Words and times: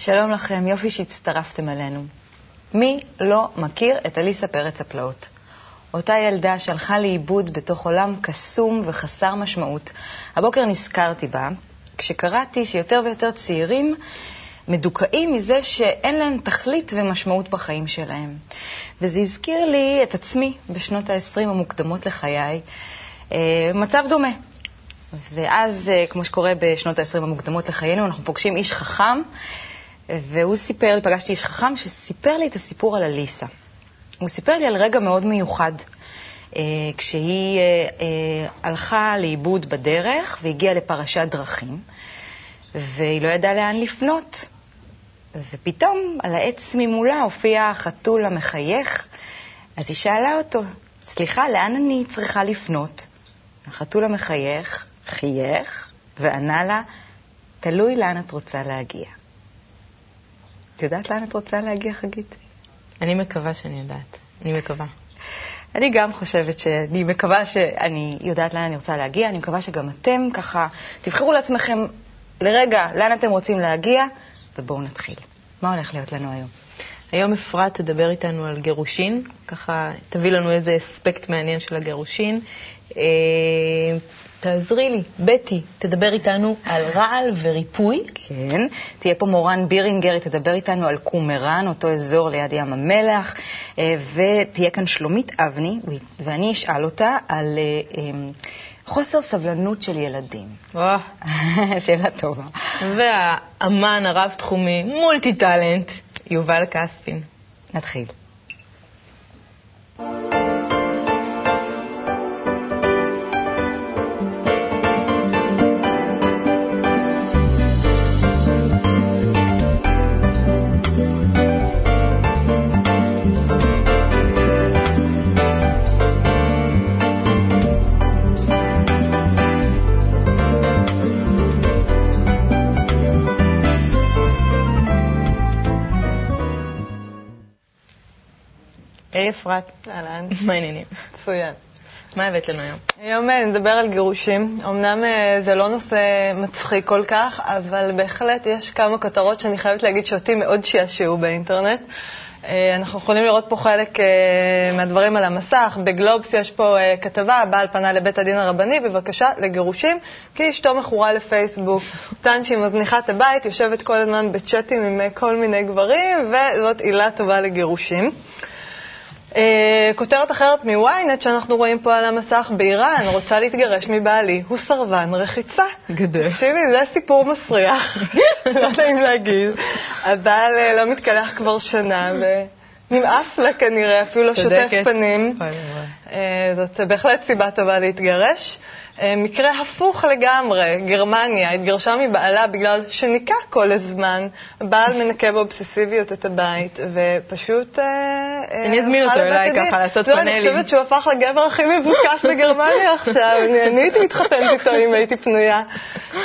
שלום 0.00 0.30
לכם, 0.30 0.66
יופי 0.66 0.90
שהצטרפתם 0.90 1.68
אלינו. 1.68 2.04
מי 2.74 2.98
לא 3.20 3.48
מכיר 3.56 3.98
את 4.06 4.18
אליסה 4.18 4.46
פרץ 4.46 4.80
הפלאות? 4.80 5.28
אותה 5.94 6.14
ילדה 6.28 6.58
שהלכה 6.58 6.98
לאיבוד 6.98 7.52
בתוך 7.52 7.86
עולם 7.86 8.14
קסום 8.20 8.82
וחסר 8.86 9.34
משמעות. 9.34 9.92
הבוקר 10.36 10.64
נזכרתי 10.64 11.26
בה 11.26 11.48
כשקראתי 11.98 12.66
שיותר 12.66 13.00
ויותר 13.04 13.30
צעירים 13.30 13.94
מדוכאים 14.68 15.32
מזה 15.32 15.62
שאין 15.62 16.14
להם 16.14 16.38
תכלית 16.44 16.92
ומשמעות 16.96 17.48
בחיים 17.48 17.86
שלהם. 17.86 18.36
וזה 19.02 19.20
הזכיר 19.20 19.64
לי 19.64 20.00
את 20.02 20.14
עצמי 20.14 20.56
בשנות 20.70 21.10
ה-20 21.10 21.40
המוקדמות 21.40 22.06
לחיי, 22.06 22.60
אה, 23.32 23.38
מצב 23.74 24.04
דומה. 24.08 24.32
ואז, 25.34 25.90
אה, 25.94 26.06
כמו 26.06 26.24
שקורה 26.24 26.52
בשנות 26.60 26.98
ה-20 26.98 27.16
המוקדמות 27.16 27.68
לחיינו, 27.68 28.06
אנחנו 28.06 28.24
פוגשים 28.24 28.56
איש 28.56 28.72
חכם, 28.72 29.22
והוא 30.08 30.56
סיפר 30.56 30.94
לי, 30.94 31.02
פגשתי 31.02 31.32
איש 31.32 31.44
חכם 31.44 31.76
שסיפר 31.76 32.36
לי 32.36 32.46
את 32.46 32.54
הסיפור 32.54 32.96
על 32.96 33.02
אליסה. 33.02 33.46
הוא 34.18 34.28
סיפר 34.28 34.52
לי 34.52 34.66
על 34.66 34.76
רגע 34.76 35.00
מאוד 35.00 35.24
מיוחד, 35.24 35.72
אה, 36.56 36.62
כשהיא 36.96 37.60
הלכה 38.62 39.18
לאיבוד 39.18 39.66
בדרך 39.66 40.38
והגיעה 40.42 40.74
לפרשת 40.74 41.28
דרכים, 41.30 41.80
והיא 42.74 43.22
לא 43.22 43.28
ידעה 43.28 43.54
לאן 43.54 43.76
לפנות. 43.76 44.48
ופתאום 45.52 46.18
על 46.22 46.34
העץ 46.34 46.74
ממולה 46.74 47.22
הופיע 47.22 47.64
החתול 47.64 48.24
המחייך, 48.24 49.06
אז 49.76 49.84
היא 49.88 49.96
שאלה 49.96 50.38
אותו, 50.38 50.62
סליחה, 51.02 51.48
לאן 51.48 51.76
אני 51.76 52.04
צריכה 52.08 52.44
לפנות? 52.44 53.06
החתול 53.66 54.04
המחייך 54.04 54.86
חייך 55.06 55.88
וענה 56.18 56.64
לה, 56.64 56.82
תלוי 57.60 57.96
לאן 57.96 58.18
את 58.18 58.30
רוצה 58.30 58.62
להגיע. 58.62 59.17
את 60.78 60.82
יודעת 60.82 61.10
לאן 61.10 61.24
את 61.24 61.32
רוצה 61.32 61.60
להגיע, 61.60 61.92
חגית? 61.92 62.34
אני 63.02 63.14
מקווה 63.14 63.54
שאני 63.54 63.80
יודעת. 63.80 64.18
אני 64.42 64.58
מקווה. 64.58 64.86
אני 65.74 65.90
גם 65.90 66.12
חושבת 66.12 66.58
שאני 66.58 67.04
מקווה 67.04 67.46
שאני 67.46 68.18
יודעת 68.20 68.54
לאן 68.54 68.62
אני 68.62 68.76
רוצה 68.76 68.96
להגיע, 68.96 69.28
אני 69.28 69.38
מקווה 69.38 69.62
שגם 69.62 69.88
אתם 69.88 70.20
ככה 70.34 70.68
תבחרו 71.02 71.32
לעצמכם 71.32 71.78
לרגע 72.40 72.86
לאן 72.94 73.12
אתם 73.18 73.30
רוצים 73.30 73.58
להגיע, 73.58 74.04
ובואו 74.58 74.82
נתחיל. 74.82 75.14
מה 75.62 75.74
הולך 75.74 75.94
להיות 75.94 76.12
לנו 76.12 76.32
היום? 76.32 76.48
היום 77.12 77.32
אפרת 77.32 77.74
תדבר 77.74 78.10
איתנו 78.10 78.44
על 78.44 78.60
גירושין, 78.60 79.22
ככה 79.46 79.90
תביא 80.08 80.30
לנו 80.30 80.50
איזה 80.50 80.76
אספקט 80.76 81.28
מעניין 81.28 81.60
של 81.60 81.76
הגירושין. 81.76 82.40
תעזרי 84.40 84.90
לי, 84.90 85.02
בטי, 85.20 85.60
תדבר 85.78 86.12
איתנו 86.12 86.56
על 86.64 86.84
רעל 86.94 87.32
וריפוי. 87.42 88.04
כן, 88.14 88.60
תהיה 88.98 89.14
פה 89.14 89.26
מורן 89.26 89.68
בירינגר, 89.68 90.10
היא 90.10 90.20
תדבר 90.20 90.54
איתנו 90.54 90.86
על 90.86 90.98
קומראן, 90.98 91.68
אותו 91.68 91.90
אזור 91.90 92.30
ליד 92.30 92.52
ים 92.52 92.72
המלח, 92.72 93.34
אה, 93.78 93.94
ותהיה 94.14 94.70
כאן 94.70 94.86
שלומית 94.86 95.40
אבני, 95.40 95.78
ואני 96.20 96.52
אשאל 96.52 96.84
אותה 96.84 97.16
על 97.28 97.58
אה, 97.58 98.10
חוסר 98.86 99.22
סבלנות 99.22 99.82
של 99.82 99.98
ילדים. 99.98 100.48
שאלה 101.86 102.10
טובה. 102.10 102.44
והאמן 102.80 104.06
הרב-תחומי, 104.06 104.82
מולטי 104.82 105.34
טאלנט, 105.34 105.90
יובל 106.30 106.64
כספין. 106.70 107.20
נתחיל. 107.74 108.04
היי 139.18 139.30
אפרת. 139.30 139.70
אהלן. 139.90 140.28
מה 140.46 140.52
העניינים? 140.52 140.84
מצוין. 141.14 141.54
מה 142.16 142.26
הבאת 142.26 142.48
לנו 142.48 142.60
היום? 142.60 142.78
היום 143.00 143.30
אה, 143.30 143.46
נדבר 143.46 143.70
על 143.70 143.88
גירושים. 143.88 144.58
אמנם 144.64 145.04
אה, 145.04 145.38
זה 145.44 145.54
לא 145.54 145.68
נושא 145.68 146.32
מצחיק 146.36 146.84
כל 146.84 147.02
כך, 147.08 147.40
אבל 147.44 147.90
בהחלט 147.96 148.46
יש 148.46 148.70
כמה 148.70 148.98
כותרות 148.98 149.40
שאני 149.40 149.58
חייבת 149.58 149.82
להגיד 149.82 150.06
שאותי 150.06 150.34
מאוד 150.34 150.64
שעשעו 150.64 151.16
באינטרנט. 151.16 151.80
אה, 152.44 152.76
אנחנו 152.76 152.98
יכולים 152.98 153.24
לראות 153.24 153.44
פה 153.48 153.56
חלק 153.56 153.98
מהדברים 154.76 155.16
על 155.16 155.24
המסך. 155.24 155.78
בגלובס 155.84 156.34
יש 156.34 156.50
פה 156.50 156.76
כתבה, 157.00 157.36
הבעל 157.36 157.66
פנה 157.72 157.92
לבית 157.92 158.18
הדין 158.18 158.36
הרבני 158.36 158.80
בבקשה 158.80 159.26
לגירושים, 159.38 159.98
כי 160.34 160.50
אשתו 160.50 160.74
מכורה 160.74 161.12
לפייסבוק. 161.12 161.82
טען 162.22 162.44
שהיא 162.44 162.58
מזניחה 162.58 162.98
את 162.98 163.10
הבית, 163.10 163.44
יושבת 163.44 163.82
כל 163.82 163.96
הזמן 163.96 164.32
בצ'אטים 164.32 164.82
עם 164.82 165.10
כל 165.10 165.36
מיני 165.36 165.62
גברים, 165.62 166.18
וזאת 166.28 166.80
עילה 166.80 167.10
טובה 167.10 167.40
לגירושים. 167.40 168.10
אה, 169.36 169.90
כותרת 169.96 170.30
אחרת 170.30 170.64
מ-ynet 170.64 171.20
שאנחנו 171.20 171.56
רואים 171.56 171.78
פה 171.78 171.96
על 171.96 172.04
המסך, 172.04 172.50
באיראן 172.56 173.06
רוצה 173.06 173.40
להתגרש 173.40 173.86
מבעלי, 173.88 174.42
הוא 174.48 174.58
סרבן 174.58 175.10
רחיצה. 175.14 175.64
גדול. 175.90 176.28
תקשיבי, 176.28 176.60
זה 176.72 176.80
סיפור 176.92 177.24
מסריח, 177.24 177.98
לא 178.54 178.68
נעים 178.78 179.00
להגיד. 179.00 179.50
הבעל 180.04 180.52
אה, 180.58 180.72
לא 180.72 180.92
מתקלח 180.92 181.32
כבר 181.36 181.58
שנה, 181.58 182.12
ונמאס 182.90 183.38
לה 183.38 183.52
כנראה, 183.52 184.02
אפילו 184.02 184.24
לא 184.24 184.34
שוטף 184.34 184.70
פנים. 184.84 185.38
אה, 186.12 186.52
זאת 186.56 186.80
בהחלט 186.80 187.22
סיבה 187.26 187.50
טובה 187.50 187.78
להתגרש. 187.78 188.58
אה, 189.00 189.16
מקרה 189.16 189.50
הפוך 189.60 190.04
לגמרי, 190.04 190.80
גרמניה 190.86 191.50
התגרשה 191.50 191.96
מבעלה 191.96 192.46
בגלל 192.46 192.84
שניקה 192.88 193.34
כל 193.50 193.72
הזמן. 193.72 194.28
הבעל 194.60 194.92
מנקה 194.92 195.32
באובססיביות 195.32 196.12
את 196.12 196.24
הבית, 196.24 196.78
ופשוט... 196.92 197.78
אה, 197.78 197.84
אה, 197.84 198.66
אני 198.66 198.80
אזמין 198.80 199.04
אותו 199.04 199.20
אליי 199.20 199.50
ככה 199.50 199.78
לעשות 199.78 200.06
פאנלים. 200.08 200.28
אני 200.28 200.38
חושבת 200.40 200.68
שהוא 200.68 200.80
הפך 200.80 201.08
לגבר 201.12 201.40
הכי 201.40 201.62
מבוקש 201.78 202.26
בגרמניה 202.30 202.92
עכשיו. 203.00 203.38
אני 203.66 203.80
הייתי 203.80 203.98
מתחתנת 204.00 204.60
איתו 204.60 204.70
אם 204.74 204.94
הייתי 204.94 205.16
פנויה. 205.16 205.62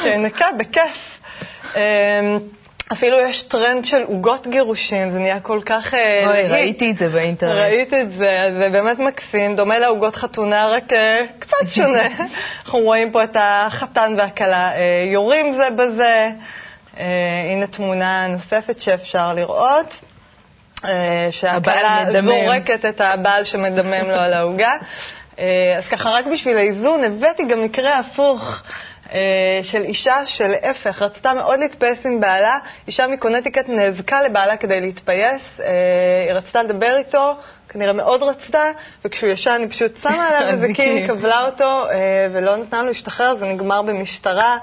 שנקה 0.02 0.48
בכיף. 0.58 1.20
אפילו 2.92 3.20
יש 3.20 3.44
טרנד 3.44 3.86
של 3.86 4.02
עוגות 4.04 4.48
גירושים, 4.48 5.12
זה 5.12 5.20
נהיה 5.20 5.40
כל 5.40 5.60
כך... 5.66 5.94
אה, 5.94 6.00
אוי, 6.28 6.48
ראיתי 6.48 6.92
את 6.92 6.98
זה 6.98 7.08
באינטרנט. 7.10 7.60
ראית 7.60 7.94
את 7.94 8.12
זה, 8.12 8.42
אז 8.42 8.54
זה 8.58 8.70
באמת 8.70 9.00
מקסים, 9.00 9.56
דומה 9.56 9.80
לעוגות 9.80 10.16
חתונה, 10.16 10.68
רק 10.68 10.94
אה, 10.94 10.98
קצת 11.40 11.68
שונה. 11.70 12.08
אנחנו 12.66 12.80
רואים 12.80 13.12
פה 13.12 13.24
את 13.24 13.38
החתן 13.40 14.14
והכלה 14.18 14.76
אה, 14.76 15.06
יורים 15.12 15.54
זה 15.54 15.70
בזה. 15.70 16.30
הנה 17.52 17.68
תמונה 17.68 18.28
נוספת 18.28 18.82
שאפשר 18.82 19.34
לראות. 19.34 19.98
שהכלה 21.32 22.06
זורקת 22.22 22.86
את 22.86 23.02
הבעל 23.02 23.44
שמדמם 23.44 24.10
לו 24.12 24.20
על 24.20 24.34
העוגה. 24.34 24.72
אז 25.78 25.88
ככה, 25.92 26.10
רק 26.10 26.26
בשביל 26.26 26.58
האיזון, 26.58 27.04
הבאתי 27.04 27.44
גם 27.44 27.64
מקרה 27.64 28.00
הפוך. 28.00 28.64
אה, 29.14 29.60
של 29.64 29.82
אישה 29.82 30.26
שלהפך, 30.26 31.02
רצתה 31.02 31.34
מאוד 31.34 31.60
להתפייס 31.60 32.06
עם 32.06 32.20
בעלה, 32.20 32.58
אישה 32.88 33.08
מקונטיקט 33.08 33.70
נאבקה 33.70 34.22
לבעלה 34.22 34.58
כדי 34.58 34.82
להתפייס, 34.82 35.60
אה, 35.60 35.68
היא 36.28 36.34
רצתה 36.34 36.64
לדבר 36.64 36.98
איתו, 36.98 37.38
כנראה 37.70 37.94
מאוד 37.94 38.24
רצתה, 38.24 38.72
וכשהוא 39.06 39.30
ישן 39.30 39.58
היא 39.60 39.70
פשוט 39.70 39.98
שמה 39.98 40.30
עליו 40.30 40.52
נזקים, 40.56 41.08
כבלה 41.08 41.46
אותו 41.46 41.90
אה, 41.90 42.28
ולא 42.32 42.58
נתנה 42.58 42.82
לו 42.82 42.88
להשתחרר, 42.88 43.36
זה 43.36 43.46
נגמר 43.46 43.82
במשטרה. 43.82 44.58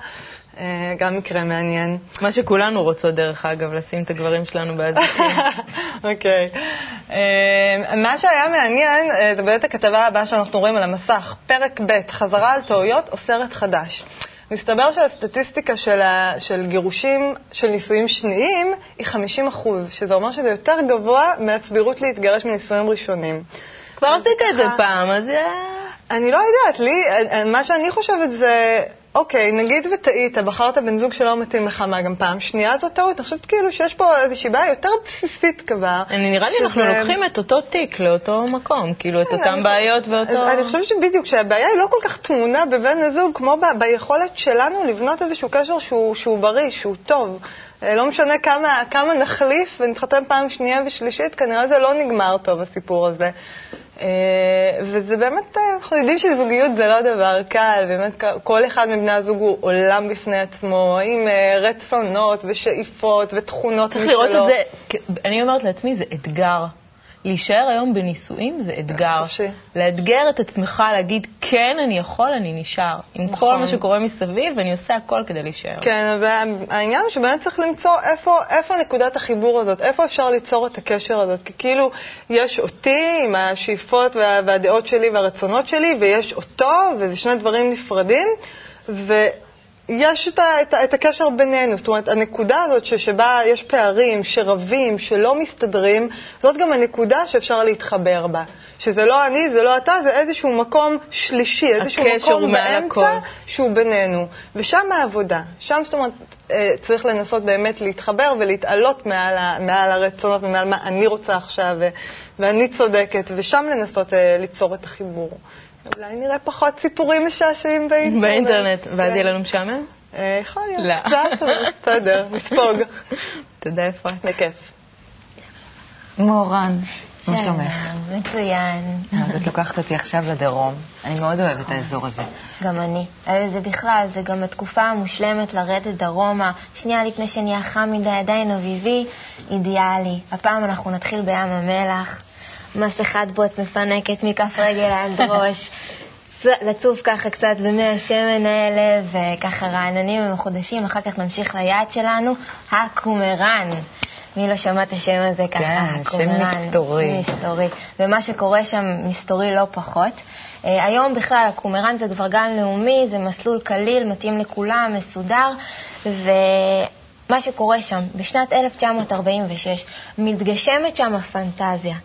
גם 0.99 1.17
מקרה 1.17 1.44
מעניין. 1.44 1.99
מה 2.21 2.32
שכולנו 2.32 2.82
רוצות, 2.82 3.15
דרך 3.15 3.47
אגב, 3.47 3.72
לשים 3.72 4.03
את 4.03 4.11
הגברים 4.11 4.44
שלנו 4.44 4.76
באזיקים. 4.76 5.26
אוקיי. 6.05 6.50
מה 7.97 8.19
שהיה 8.19 8.49
מעניין, 8.49 9.37
זה 9.37 9.43
באמת 9.43 9.64
הכתבה 9.64 10.06
הבאה 10.06 10.26
שאנחנו 10.26 10.58
רואים 10.58 10.76
על 10.76 10.82
המסך, 10.82 11.35
פרק 11.47 11.81
ב', 11.81 12.11
חזרה 12.11 12.52
על 12.52 12.62
טעויות 12.62 13.08
או 13.08 13.17
סרט 13.17 13.52
חדש. 13.52 14.05
מסתבר 14.50 14.93
שהסטטיסטיקה 14.93 15.76
של, 15.76 16.00
ה, 16.00 16.35
של 16.38 16.67
גירושים 16.67 17.35
של 17.52 17.70
נישואים 17.70 18.08
שניים 18.08 18.73
היא 18.99 19.06
50 19.06 19.47
אחוז, 19.47 19.91
שזה 19.93 20.14
אומר 20.14 20.32
שזה 20.32 20.50
יותר 20.50 20.76
גבוה 20.88 21.32
מהסבירות 21.38 22.00
להתגרש 22.00 22.44
מנישואים 22.44 22.91
ראשונים. 22.91 23.43
כבר 23.97 24.08
עשית 24.08 24.43
את 24.50 24.56
זה 24.56 24.64
פעם, 24.76 25.11
אז... 25.11 25.25
אני 26.11 26.31
לא 26.31 26.38
יודעת, 26.38 26.81
לי, 26.81 27.05
מה 27.44 27.64
שאני 27.64 27.91
חושבת 27.91 28.31
זה, 28.31 28.85
אוקיי, 29.15 29.53
נגיד 29.53 29.87
וטעית, 29.95 30.39
בחרת 30.39 30.79
בן 30.79 30.99
זוג 30.99 31.12
שלא 31.12 31.37
מתאים 31.37 31.67
לך, 31.67 31.81
מה, 31.81 32.03
גם 32.03 32.15
פעם 32.17 32.41
שנייה 32.41 32.79
זו 32.79 32.89
טעות? 32.89 33.17
אני 33.17 33.25
חושבת 33.25 33.47
כאילו 33.47 33.73
שיש 33.73 33.95
פה 33.95 34.17
איזושהי 34.23 34.51
בעיה 34.51 34.69
יותר 34.69 34.89
בסיסית 35.05 35.62
כבר. 35.67 36.03
אני 36.11 36.31
נראה 36.31 36.51
לי 36.51 36.57
אנחנו 36.62 36.83
לוקחים 36.85 37.25
את 37.25 37.39
אותו 37.39 37.61
תיק 37.61 38.01
לאותו 38.01 38.43
מקום, 38.43 38.95
כאילו 38.99 39.23
את 39.23 39.29
כן, 39.29 39.37
אותם 39.37 39.51
אני- 39.53 39.62
בעיות 39.62 40.09
ואותו... 40.09 40.49
אני 40.49 40.65
חושבת 40.65 40.85
שבדיוק, 40.85 41.27
שהבעיה 41.27 41.69
היא 41.69 41.79
לא 41.79 41.87
כל 41.91 41.97
כך 42.03 42.17
טמונה 42.17 42.67
בבן 42.67 42.99
הזוג, 42.99 43.31
כמו 43.35 43.57
ב- 43.57 43.79
ביכולת 43.79 44.39
שלנו 44.39 44.85
לבנות 44.85 45.23
איזשהו 45.23 45.49
קשר 45.49 45.79
שהוא, 45.79 46.15
שהוא 46.15 46.39
בריא, 46.39 46.71
שהוא 46.71 46.97
טוב. 47.07 47.39
אה, 47.83 47.95
לא 47.95 48.07
משנה 48.07 48.39
כמה, 48.39 48.83
כמה 48.91 49.15
נחליף 49.15 49.81
ונתחתן 49.81 50.23
פעם 50.29 50.49
שנייה 50.49 50.83
ושלישית, 50.87 51.35
כנראה 51.35 51.69
זה 51.69 51.79
לא 51.79 51.95
נגמר 51.95 52.37
טוב, 52.43 52.61
הסיפור 52.61 53.07
הזה. 53.07 53.31
אה, 54.00 54.06
וזה 54.82 55.17
באמת, 55.17 55.56
אה, 55.56 55.62
אנחנו 55.75 55.97
יודעים 55.97 56.19
שזוגיות 56.19 56.76
זה 56.76 56.87
לא 56.87 57.00
דבר 57.00 57.43
קל, 57.49 57.85
באמת 57.88 58.25
כל 58.43 58.67
אחד 58.67 58.88
מבני 58.88 59.11
הזוג 59.11 59.38
הוא 59.38 59.58
עולם 59.61 60.08
בפני 60.08 60.41
עצמו, 60.41 60.99
עם 61.05 61.29
אה, 61.29 61.55
רצונות 61.58 62.44
ושאיפות 62.49 63.35
ותכונות 63.35 63.93
צריך 63.93 64.05
לראות 64.06 64.31
את 64.31 64.44
זה, 64.47 64.62
אני 65.25 65.43
אומרת 65.43 65.64
לעצמי, 65.64 65.94
זה 65.94 66.05
אתגר. 66.14 66.64
להישאר 67.25 67.67
היום 67.69 67.94
בנישואים 67.94 68.62
זה 68.64 68.75
אתגר. 68.78 69.25
לאתגר 69.76 70.31
את 70.31 70.40
עצמך, 70.40 70.82
להגיד, 70.93 71.26
כן, 71.40 71.76
אני 71.84 71.99
יכול, 71.99 72.31
אני 72.31 72.61
נשאר. 72.61 72.99
עם 73.14 73.28
כל 73.28 73.34
נכון. 73.34 73.61
מה 73.61 73.69
שקורה 73.69 73.99
מסביב, 73.99 74.56
ואני 74.56 74.72
עושה 74.72 74.96
הכל 74.96 75.22
כדי 75.26 75.43
להישאר. 75.43 75.81
כן, 75.81 76.19
והעניין 76.20 77.00
הוא 77.00 77.11
שבאמת 77.11 77.40
צריך 77.40 77.58
למצוא 77.61 77.93
איפה, 78.02 78.38
איפה 78.50 78.75
נקודת 78.76 79.17
החיבור 79.17 79.61
הזאת, 79.61 79.81
איפה 79.81 80.05
אפשר 80.05 80.31
ליצור 80.31 80.67
את 80.67 80.78
הקשר 80.78 81.20
הזאת. 81.20 81.43
כי 81.43 81.52
כאילו, 81.58 81.90
יש 82.31 82.58
אותי 82.58 83.19
עם 83.25 83.34
השאיפות 83.34 84.16
וה, 84.16 84.40
והדעות 84.46 84.87
שלי 84.87 85.11
והרצונות 85.11 85.69
שלי, 85.69 85.96
ויש 86.00 86.32
אותו, 86.32 86.73
וזה 86.99 87.16
שני 87.16 87.34
דברים 87.34 87.70
נפרדים, 87.70 88.28
ויש 89.90 90.28
את, 90.28 90.38
את, 90.62 90.75
את 90.84 90.94
הקשר 90.94 91.28
בינינו. 91.28 91.76
זאת 91.76 91.88
אומרת, 91.88 92.08
הנקודה 92.08 92.62
הזאת 92.62 92.84
ש, 92.84 92.94
שבה 92.94 93.40
יש 93.46 93.62
פערים, 93.62 94.25
שרבים, 94.25 94.98
שלא 94.98 95.34
מסתדרים, 95.34 96.08
זאת 96.40 96.56
גם 96.56 96.72
הנקודה 96.72 97.26
שאפשר 97.26 97.64
להתחבר 97.64 98.26
בה. 98.26 98.44
שזה 98.78 99.04
לא 99.04 99.26
אני, 99.26 99.50
זה 99.50 99.62
לא 99.62 99.76
אתה, 99.76 99.92
זה 100.02 100.10
איזשהו 100.10 100.52
מקום 100.52 100.96
שלישי, 101.10 101.75
איזשהו 101.75 102.04
מקום 102.16 102.52
באמצע. 102.52 102.87
הכל. 102.87 103.26
שהוא 103.46 103.70
בינינו, 103.70 104.26
ושם 104.56 104.92
העבודה. 104.92 105.42
שם, 105.58 105.81
זאת 105.84 105.94
אומרת, 105.94 106.12
אה, 106.50 106.69
צריך 106.82 107.06
לנסות 107.06 107.44
באמת 107.44 107.81
להתחבר 107.81 108.34
ולהתעלות 108.40 109.06
מעל, 109.06 109.37
ה, 109.37 109.56
מעל 109.60 109.92
הרצונות 109.92 110.42
ומעל 110.42 110.69
מה 110.69 110.78
אני 110.84 111.06
רוצה 111.06 111.37
עכשיו, 111.37 111.76
ואני 112.38 112.69
צודקת, 112.69 113.31
ושם 113.37 113.66
לנסות 113.70 114.14
אה, 114.14 114.37
ליצור 114.38 114.75
את 114.75 114.84
החיבור. 114.84 115.31
אולי 115.97 116.17
נראה 116.17 116.38
פחות 116.38 116.79
סיפורים 116.81 117.27
משעשעים 117.27 117.88
באינטרנט. 117.88 118.23
באינטרנט, 118.23 118.87
ואז 118.87 119.11
כן. 119.11 119.17
יהיה 119.17 119.31
לנו 119.31 119.41
משעמם? 119.41 119.82
אה, 120.15 120.38
יכול 120.43 120.62
להיות, 120.69 120.82
לא. 120.87 121.19
קצת, 121.31 121.43
אבל 121.43 121.53
בסדר, 121.82 122.29
נספוג. 122.31 122.77
תודה, 123.61 123.88
אפרת. 123.88 124.25
בכיף. 124.25 124.73
מורן, 126.19 126.79
מה 127.29 127.37
שלומך? 127.38 127.94
מצוין. 128.12 129.03
אז 129.12 129.37
את 129.37 129.47
לוקחת 129.47 129.79
אותי 129.79 129.94
עכשיו 129.94 130.25
לדרום. 130.29 130.75
אני 131.05 131.21
מאוד 131.21 131.41
אוהבת 131.41 131.61
את 131.67 131.71
האזור 131.71 132.06
הזה. 132.06 132.23
גם 132.62 132.81
אני. 132.81 133.06
אה, 133.29 133.49
זה 133.49 133.61
בכלל, 133.61 134.06
זה 134.09 134.23
גם 134.23 134.43
התקופה 134.43 134.83
המושלמת 134.83 135.55
לרדת 135.55 135.94
דרומה. 135.94 136.53
שנייה 136.75 137.05
לפני 137.05 137.29
שנהיה 137.29 137.62
חם 137.62 137.88
מדי, 137.93 138.11
עדיין 138.11 138.50
אביבי, 138.50 139.06
אידיאלי. 139.50 140.21
הפעם 140.33 140.65
אנחנו 140.65 140.91
נתחיל 140.91 141.21
בים 141.21 141.49
המלח. 141.49 142.23
מסכת 142.75 143.26
בוץ 143.34 143.58
מפנקת 143.58 144.22
מכף 144.22 144.58
רגל 144.58 144.90
עד 144.90 145.20
ראש. 145.20 145.70
לצוף 146.69 147.00
ככה 147.05 147.31
קצת 147.31 147.56
במי 147.58 147.88
השמן 147.88 148.46
האלה, 148.46 149.02
וככה 149.12 149.67
רעננים 149.67 150.22
ומחודשים. 150.22 150.84
אחר 150.84 151.00
כך 151.00 151.19
נמשיך 151.19 151.55
ליעד 151.55 151.90
שלנו, 151.90 152.34
הקומראן. 152.70 153.70
מי 154.37 154.49
לא 154.49 154.56
שמע 154.56 154.82
את 154.82 154.93
השם 154.93 155.20
הזה 155.22 155.46
ככה? 155.50 155.61
כן, 155.61 156.05
שם 156.05 156.06
הקומראן. 156.06 156.67
מסתורי. 156.67 157.19
מסתורי. 157.19 157.69
ומה 158.00 158.22
שקורה 158.22 158.64
שם 158.64 158.84
מסתורי 159.05 159.55
לא 159.55 159.66
פחות. 159.70 160.12
אה, 160.64 160.84
היום 160.84 161.14
בכלל 161.14 161.44
הקומראן 161.49 161.96
זה 161.99 162.08
כבר 162.08 162.28
גן 162.28 162.56
לאומי, 162.56 163.06
זה 163.11 163.19
מסלול 163.19 163.61
קליל, 163.61 164.05
מתאים 164.05 164.38
לכולם, 164.38 164.94
מסודר, 164.94 165.50
ומה 166.06 167.40
שקורה 167.40 167.82
שם, 167.82 168.02
בשנת 168.14 168.52
1946 168.52 169.84
מתגשמת 170.19 170.96
שם 170.96 171.14
הפנטזיה. 171.14 171.96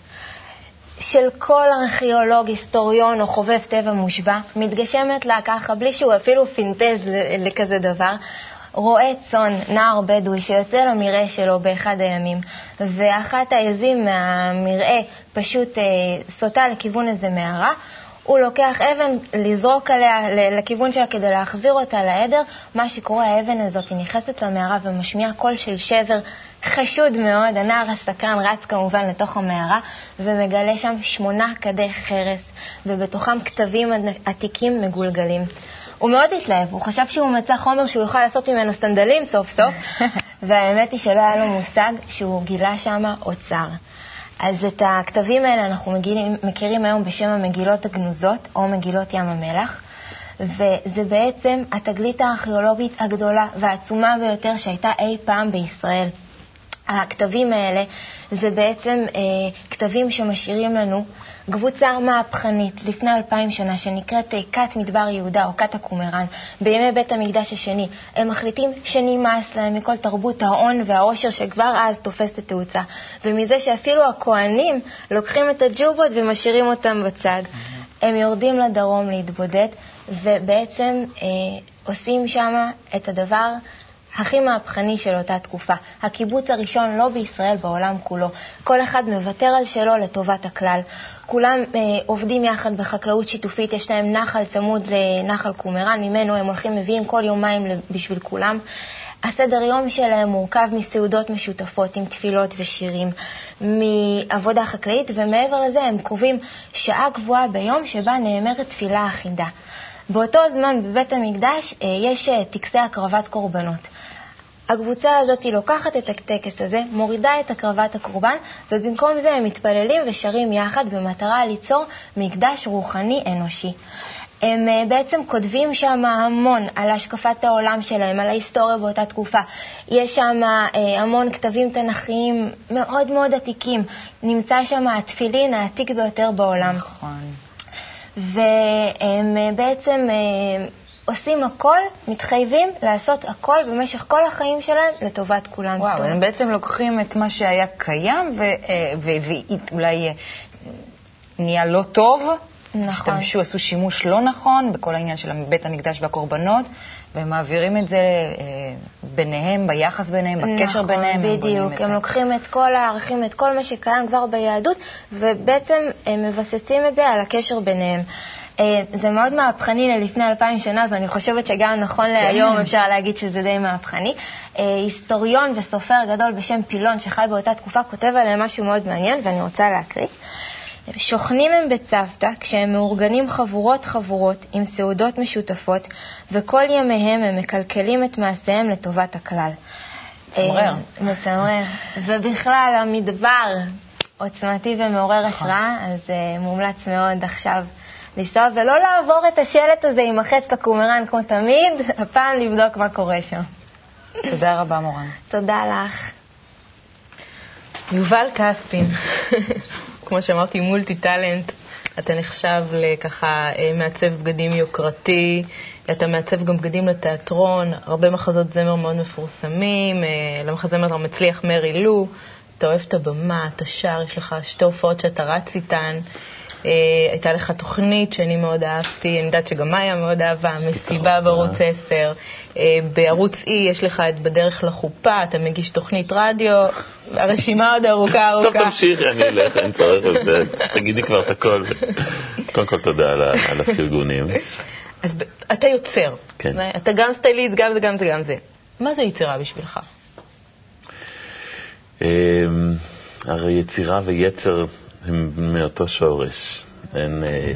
של 0.99 1.29
כל 1.37 1.67
ארכיאולוג, 1.83 2.47
היסטוריון 2.47 3.21
או 3.21 3.27
חובב 3.27 3.59
טבע 3.69 3.93
מושבע, 3.93 4.39
מתגשמת 4.55 5.25
לה 5.25 5.39
ככה, 5.45 5.75
בלי 5.75 5.93
שהוא 5.93 6.15
אפילו 6.15 6.47
פינטז 6.47 7.09
לכזה 7.39 7.79
דבר. 7.79 8.15
רועה 8.73 9.15
צאן, 9.31 9.59
נער 9.69 10.01
בדואי, 10.05 10.41
שיוצא 10.41 10.85
למרעה 10.85 11.27
שלו 11.29 11.59
באחד 11.59 12.01
הימים, 12.01 12.37
ואחת 12.79 13.53
העזים 13.53 14.05
מהמרעה 14.05 15.01
פשוט 15.33 15.77
אה, 15.77 15.83
סוטה 16.29 16.67
לכיוון 16.67 17.07
איזה 17.07 17.29
מערה, 17.29 17.73
הוא 18.23 18.39
לוקח 18.39 18.81
אבן 18.81 19.17
לזרוק 19.33 19.91
עליה 19.91 20.49
לכיוון 20.51 20.91
שלה 20.91 21.07
כדי 21.07 21.29
להחזיר 21.29 21.73
אותה 21.73 22.03
לעדר. 22.03 22.41
מה 22.75 22.89
שקורה, 22.89 23.25
האבן 23.25 23.61
הזאת 23.61 23.91
נכנסת 23.91 24.43
למערה 24.43 24.77
ומשמיעה 24.83 25.33
קול 25.33 25.57
של 25.57 25.77
שבר 25.77 26.19
חשוד 26.65 27.17
מאוד. 27.17 27.57
הנער 27.57 27.91
הסקרן 27.91 28.39
רץ 28.39 28.65
כמובן 28.65 29.09
לתוך 29.09 29.37
המערה 29.37 29.79
ומגלה 30.19 30.77
שם 30.77 30.95
שמונה 31.01 31.53
כדי 31.61 31.89
חרס, 31.89 32.45
ובתוכם 32.85 33.39
כתבים 33.45 33.91
עתיקים 34.25 34.81
מגולגלים. 34.81 35.41
הוא 35.99 36.09
מאוד 36.09 36.29
התלהב, 36.37 36.73
הוא 36.73 36.81
חשב 36.81 37.07
שהוא 37.07 37.29
מצא 37.29 37.57
חומר 37.57 37.85
שהוא 37.85 38.03
יוכל 38.03 38.19
לעשות 38.19 38.49
ממנו 38.49 38.73
סנדלים 38.73 39.25
סוף 39.25 39.49
סוף, 39.49 39.73
והאמת 40.47 40.91
היא 40.91 40.99
שלא 40.99 41.19
היה 41.19 41.35
לו 41.35 41.45
מושג 41.45 41.91
שהוא 42.07 42.43
גילה 42.43 42.77
שם 42.77 43.03
אוצר. 43.25 43.67
אז 44.39 44.65
את 44.65 44.81
הכתבים 44.85 45.45
האלה 45.45 45.65
אנחנו 45.65 45.91
מגיעים, 45.91 46.37
מכירים 46.43 46.85
היום 46.85 47.03
בשם 47.03 47.29
המגילות 47.29 47.85
הגנוזות, 47.85 48.47
או 48.55 48.67
מגילות 48.67 49.13
ים 49.13 49.25
המלח, 49.25 49.81
וזה 50.39 51.03
בעצם 51.09 51.63
התגלית 51.71 52.21
הארכיאולוגית 52.21 52.91
הגדולה 52.99 53.47
והעצומה 53.55 54.15
ביותר 54.19 54.57
שהייתה 54.57 54.91
אי 54.99 55.17
פעם 55.25 55.51
בישראל. 55.51 56.07
הכתבים 56.87 57.53
האלה 57.53 57.83
זה 58.31 58.49
בעצם 58.51 59.05
אה, 59.15 59.21
כתבים 59.69 60.11
שמשאירים 60.11 60.73
לנו 60.73 61.05
קבוצה 61.51 61.99
מהפכנית 61.99 62.83
לפני 62.85 63.13
אלפיים 63.13 63.51
שנה 63.51 63.77
שנקראת 63.77 64.33
אה, 64.33 64.39
כת 64.51 64.75
מדבר 64.75 65.07
יהודה 65.11 65.45
או 65.45 65.57
כת 65.57 65.75
הקומראן 65.75 66.25
בימי 66.61 66.91
בית 66.91 67.11
המקדש 67.11 67.53
השני. 67.53 67.87
הם 68.15 68.27
מחליטים 68.27 68.71
שנמאס 68.83 69.55
להם 69.55 69.73
מכל 69.73 69.97
תרבות 69.97 70.41
ההון 70.43 70.81
והעושר 70.85 71.29
שכבר 71.29 71.73
אז 71.77 71.99
תופסת 71.99 72.39
תאוצה, 72.39 72.81
ומזה 73.25 73.59
שאפילו 73.59 74.09
הכוהנים 74.09 74.79
לוקחים 75.11 75.49
את 75.49 75.61
הג'ובות 75.61 76.11
ומשאירים 76.15 76.65
אותם 76.65 77.03
בצד. 77.05 77.41
הם 78.01 78.15
יורדים 78.15 78.59
לדרום 78.59 79.09
להתבודד, 79.09 79.67
ובעצם 80.23 81.03
אה, 81.21 81.27
עושים 81.85 82.27
שם 82.27 82.69
את 82.95 83.07
הדבר 83.09 83.51
הכי 84.17 84.39
מהפכני 84.39 84.97
של 84.97 85.15
אותה 85.15 85.39
תקופה. 85.39 85.73
הקיבוץ 86.01 86.49
הראשון 86.49 86.97
לא 86.97 87.09
בישראל, 87.09 87.57
בעולם 87.61 87.95
כולו. 88.03 88.27
כל 88.63 88.81
אחד 88.81 89.03
מוותר 89.07 89.45
על 89.45 89.65
שלו 89.65 89.97
לטובת 89.97 90.45
הכלל. 90.45 90.79
כולם 91.25 91.59
אה, 91.75 91.79
עובדים 92.05 92.43
יחד 92.43 92.77
בחקלאות 92.77 93.27
שיתופית, 93.27 93.73
יש 93.73 93.91
להם 93.91 94.11
נחל 94.11 94.45
צמוד 94.45 94.87
לנחל 94.87 95.53
קומראן, 95.53 96.01
ממנו 96.01 96.35
הם 96.35 96.45
הולכים, 96.45 96.75
מביאים 96.75 97.05
כל 97.05 97.21
יומיים 97.25 97.67
בשביל 97.91 98.19
כולם. 98.19 98.59
הסדר 99.23 99.61
יום 99.61 99.89
שלהם 99.89 100.29
מורכב 100.29 100.67
מסעודות 100.71 101.29
משותפות 101.29 101.95
עם 101.95 102.05
תפילות 102.05 102.53
ושירים, 102.57 103.11
מעבודה 103.61 104.65
חקלאית, 104.65 105.11
ומעבר 105.15 105.61
לזה 105.61 105.83
הם 105.83 105.97
קובעים 105.97 106.39
שעה 106.73 107.07
קבועה 107.13 107.47
ביום 107.47 107.85
שבה 107.85 108.17
נאמרת 108.17 108.59
תפילה 108.59 109.07
אחידה. 109.07 109.45
באותו 110.09 110.39
זמן 110.51 110.83
בבית 110.83 111.13
המקדש 111.13 111.75
אה, 111.83 111.87
יש 111.87 112.29
אה, 112.29 112.45
טקסי 112.45 112.77
הקרבת 112.77 113.27
קורבנות. 113.27 113.87
הקבוצה 114.69 115.17
הזאת 115.17 115.45
לוקחת 115.45 115.97
את 115.97 116.09
הטקס 116.09 116.61
הזה, 116.61 116.81
מורידה 116.91 117.39
את 117.39 117.51
הקרבת 117.51 117.95
הקורבן, 117.95 118.35
ובמקום 118.71 119.11
זה 119.21 119.35
הם 119.35 119.43
מתפללים 119.43 120.01
ושרים 120.07 120.53
יחד 120.53 120.85
במטרה 120.89 121.45
ליצור 121.45 121.85
מקדש 122.17 122.67
רוחני 122.67 123.23
אנושי. 123.27 123.71
הם 124.41 124.69
אה, 124.69 124.83
בעצם 124.87 125.21
כותבים 125.27 125.73
שם 125.73 126.05
המון 126.05 126.67
על 126.75 126.89
השקפת 126.89 127.43
העולם 127.43 127.81
שלהם, 127.81 128.19
על 128.19 128.27
ההיסטוריה 128.27 128.77
באותה 128.77 129.05
תקופה. 129.05 129.39
יש 129.87 130.15
שם 130.15 130.41
אה, 130.43 131.01
המון 131.01 131.31
כתבים 131.31 131.69
תנכיים 131.69 132.51
מאוד 132.71 133.11
מאוד 133.11 133.33
עתיקים. 133.33 133.83
נמצא 134.23 134.65
שם 134.65 134.87
התפילין 134.87 135.53
העתיק 135.53 135.91
ביותר 135.91 136.31
בעולם. 136.31 136.75
נכון. 136.75 137.21
והם 138.17 139.37
אה, 139.37 139.49
בעצם 139.55 140.07
עושים 141.05 141.43
הכל, 141.43 141.77
מתחייבים 142.07 142.69
לעשות 142.83 143.25
הכל 143.25 143.57
במשך 143.67 144.05
כל 144.07 144.25
החיים 144.25 144.61
שלהם 144.61 144.93
לטובת 145.01 145.47
כולם. 145.47 145.81
וואו, 145.81 146.03
הם 146.03 146.19
בעצם 146.19 146.49
לוקחים 146.49 146.99
את 146.99 147.15
מה 147.15 147.29
שהיה 147.29 147.67
קיים 147.77 148.39
ואולי 148.99 150.13
נהיה 151.39 151.65
לא 151.65 151.83
טוב, 151.83 152.21
נכון. 152.75 152.89
השתמשו, 152.89 153.39
עשו 153.39 153.59
שימוש 153.59 154.05
לא 154.05 154.21
נכון 154.21 154.73
בכל 154.73 154.95
העניין 154.95 155.17
של 155.17 155.31
בית 155.49 155.65
המקדש 155.65 156.01
והקורבנות, 156.01 156.65
והם 157.15 157.29
מעבירים 157.29 157.77
את 157.77 157.87
זה 157.87 157.97
אה, 157.97 158.73
ביניהם, 159.15 159.67
ביחס 159.67 160.09
ביניהם, 160.09 160.39
בקשר 160.39 160.65
נכון, 160.65 160.87
ביניהם. 160.87 161.15
הם 161.15 161.21
בונים 161.21 161.39
בדיוק. 161.39 161.81
הם 161.81 161.87
זה. 161.87 161.93
לוקחים 161.93 162.33
את 162.33 162.47
כל 162.47 162.75
הערכים, 162.75 163.23
את 163.23 163.33
כל 163.33 163.55
מה 163.55 163.63
שקיים 163.63 164.07
כבר 164.07 164.25
ביהדות, 164.25 164.77
ובעצם 165.13 165.81
הם 166.05 166.27
מבססים 166.27 166.81
את 166.87 166.95
זה 166.95 167.07
על 167.07 167.19
הקשר 167.19 167.59
ביניהם. 167.59 168.01
אה, 168.59 168.81
זה 168.93 169.09
מאוד 169.09 169.33
מהפכני 169.33 169.87
ללפני 169.87 170.27
אלפיים 170.27 170.59
שנה, 170.59 170.85
ואני 170.89 171.07
חושבת 171.07 171.47
שגם 171.47 171.79
נכון 171.79 172.09
להיום 172.09 172.57
אפשר 172.57 172.87
להגיד 172.87 173.17
שזה 173.17 173.41
די 173.41 173.57
מהפכני. 173.57 174.13
אה, 174.59 174.75
היסטוריון 174.75 175.53
וסופר 175.55 175.99
גדול 176.09 176.31
בשם 176.31 176.61
פילון, 176.67 176.99
שחי 176.99 177.25
באותה 177.29 177.53
תקופה, 177.53 177.83
כותב 177.83 178.13
עליהם 178.15 178.41
משהו 178.41 178.65
מאוד 178.65 178.87
מעניין, 178.87 179.19
ואני 179.23 179.41
רוצה 179.41 179.69
להקריא. 179.69 180.07
שוכנים 180.97 181.51
הם 181.51 181.69
בצוותא 181.69 182.29
כשהם 182.39 182.73
מאורגנים 182.73 183.29
חבורות-חבורות 183.29 184.45
עם 184.53 184.65
סעודות 184.65 185.17
משותפות, 185.17 185.87
וכל 186.31 186.63
ימיהם 186.69 187.23
הם 187.23 187.35
מקלקלים 187.35 188.03
את 188.03 188.17
מעשיהם 188.17 188.69
לטובת 188.69 189.15
הכלל. 189.15 189.51
מצמרר. 190.29 190.59
אה, 190.59 190.73
מצמרר. 191.01 191.63
ובכלל, 192.05 192.73
המדבר 192.81 193.53
עוצמתי 194.17 194.75
ומעורר 194.79 195.25
השראה, 195.25 195.77
אז 195.81 196.09
מומלץ 196.39 196.87
מאוד 196.87 197.23
עכשיו 197.23 197.65
לנסוע, 198.17 198.47
ולא 198.55 198.73
לעבור 198.79 199.21
את 199.33 199.39
השלט 199.39 199.85
הזה 199.85 200.01
עם 200.01 200.19
החץ 200.19 200.51
לקומראן 200.51 201.03
כמו 201.07 201.23
תמיד, 201.23 201.73
הפעם 202.01 202.39
לבדוק 202.39 202.77
מה 202.77 202.89
קורה 202.89 203.21
שם. 203.21 203.41
תודה 204.29 204.61
רבה, 204.61 204.79
מורן. 204.79 205.07
תודה 205.29 205.63
לך. 205.65 206.11
יובל 207.91 208.27
כספין, 208.35 208.87
כמו 210.05 210.21
שאמרתי, 210.21 210.59
מולטי 210.59 210.95
טאלנט, 210.95 211.51
אתה 211.99 212.15
נחשב 212.15 212.63
לככה 212.71 213.45
אה, 213.57 213.71
מעצב 213.75 214.07
בגדים 214.07 214.51
יוקרתי, 214.51 215.43
אתה 215.91 216.07
מעצב 216.07 216.43
גם 216.43 216.57
בגדים 216.57 216.87
לתיאטרון, 216.87 217.73
הרבה 217.85 218.09
מחזות 218.09 218.53
זמר 218.53 218.75
מאוד 218.75 218.95
מפורסמים, 218.95 220.03
אה, 220.03 220.43
למחזמר 220.45 220.93
המצליח 220.93 221.43
מרי 221.43 221.83
לו, 221.83 222.07
אתה 222.57 222.67
אוהב 222.67 222.81
את 222.87 222.93
הבמה, 222.93 223.47
אתה 223.55 223.65
שר, 223.65 224.01
יש 224.05 224.17
לך 224.17 224.35
שתי 224.43 224.65
הופעות 224.65 224.99
שאתה 224.99 225.23
רץ 225.23 225.55
איתן. 225.55 225.99
אה, 226.65 226.71
הייתה 227.11 227.33
לך 227.33 227.51
תוכנית 227.51 228.13
שאני 228.13 228.35
מאוד 228.35 228.63
אהבתי, 228.63 229.09
אני 229.09 229.25
יודעת 229.25 229.47
שגם 229.47 229.71
מאיה 229.71 229.95
מאוד 229.95 230.21
אהבה, 230.21 230.57
מסיבה 230.69 231.21
בערוץ 231.21 231.51
10. 231.59 232.13
אה, 232.57 232.63
בערוץ 232.93 233.35
E 233.35 233.51
יש 233.71 233.83
לך 233.83 234.03
את 234.09 234.19
בדרך 234.19 234.63
לחופה, 234.63 235.23
אתה 235.29 235.37
מגיש 235.37 235.69
תוכנית 235.69 236.11
רדיו, 236.11 236.51
הרשימה 237.13 237.73
עוד 237.73 237.85
ארוכה 237.85 238.29
ארוכה. 238.29 238.51
טוב, 238.51 238.63
תמשיכי, 238.63 239.03
אני 239.05 239.23
אלך, 239.23 239.57
אין 239.57 239.71
צורך. 239.71 240.03
תגידי 240.73 241.03
כבר 241.03 241.21
את 241.21 241.29
הכל. 241.29 241.63
קודם 242.53 242.67
כל, 242.67 242.79
תודה 242.79 243.11
על 243.49 243.61
הפרגונים. 243.61 244.25
אז 245.03 245.17
אתה 245.51 245.67
יוצר. 245.67 246.15
כן. 246.39 246.55
אתה 246.77 246.91
גם 246.91 247.13
סטייליסט, 247.13 247.55
גם 247.55 247.73
זה, 247.73 247.79
גם 247.79 247.95
זה, 247.95 248.05
גם 248.05 248.21
זה. 248.21 248.35
מה 248.79 248.93
זה 248.93 249.01
יצירה 249.01 249.37
בשבילך? 249.37 249.79
אמ, 252.01 252.07
הרי 253.25 253.53
יצירה 253.53 253.99
ויצר 254.03 254.65
הם 255.05 255.31
מאותו 255.53 255.87
שורש. 255.87 256.65
אין, 256.95 257.23
אה, 257.23 257.51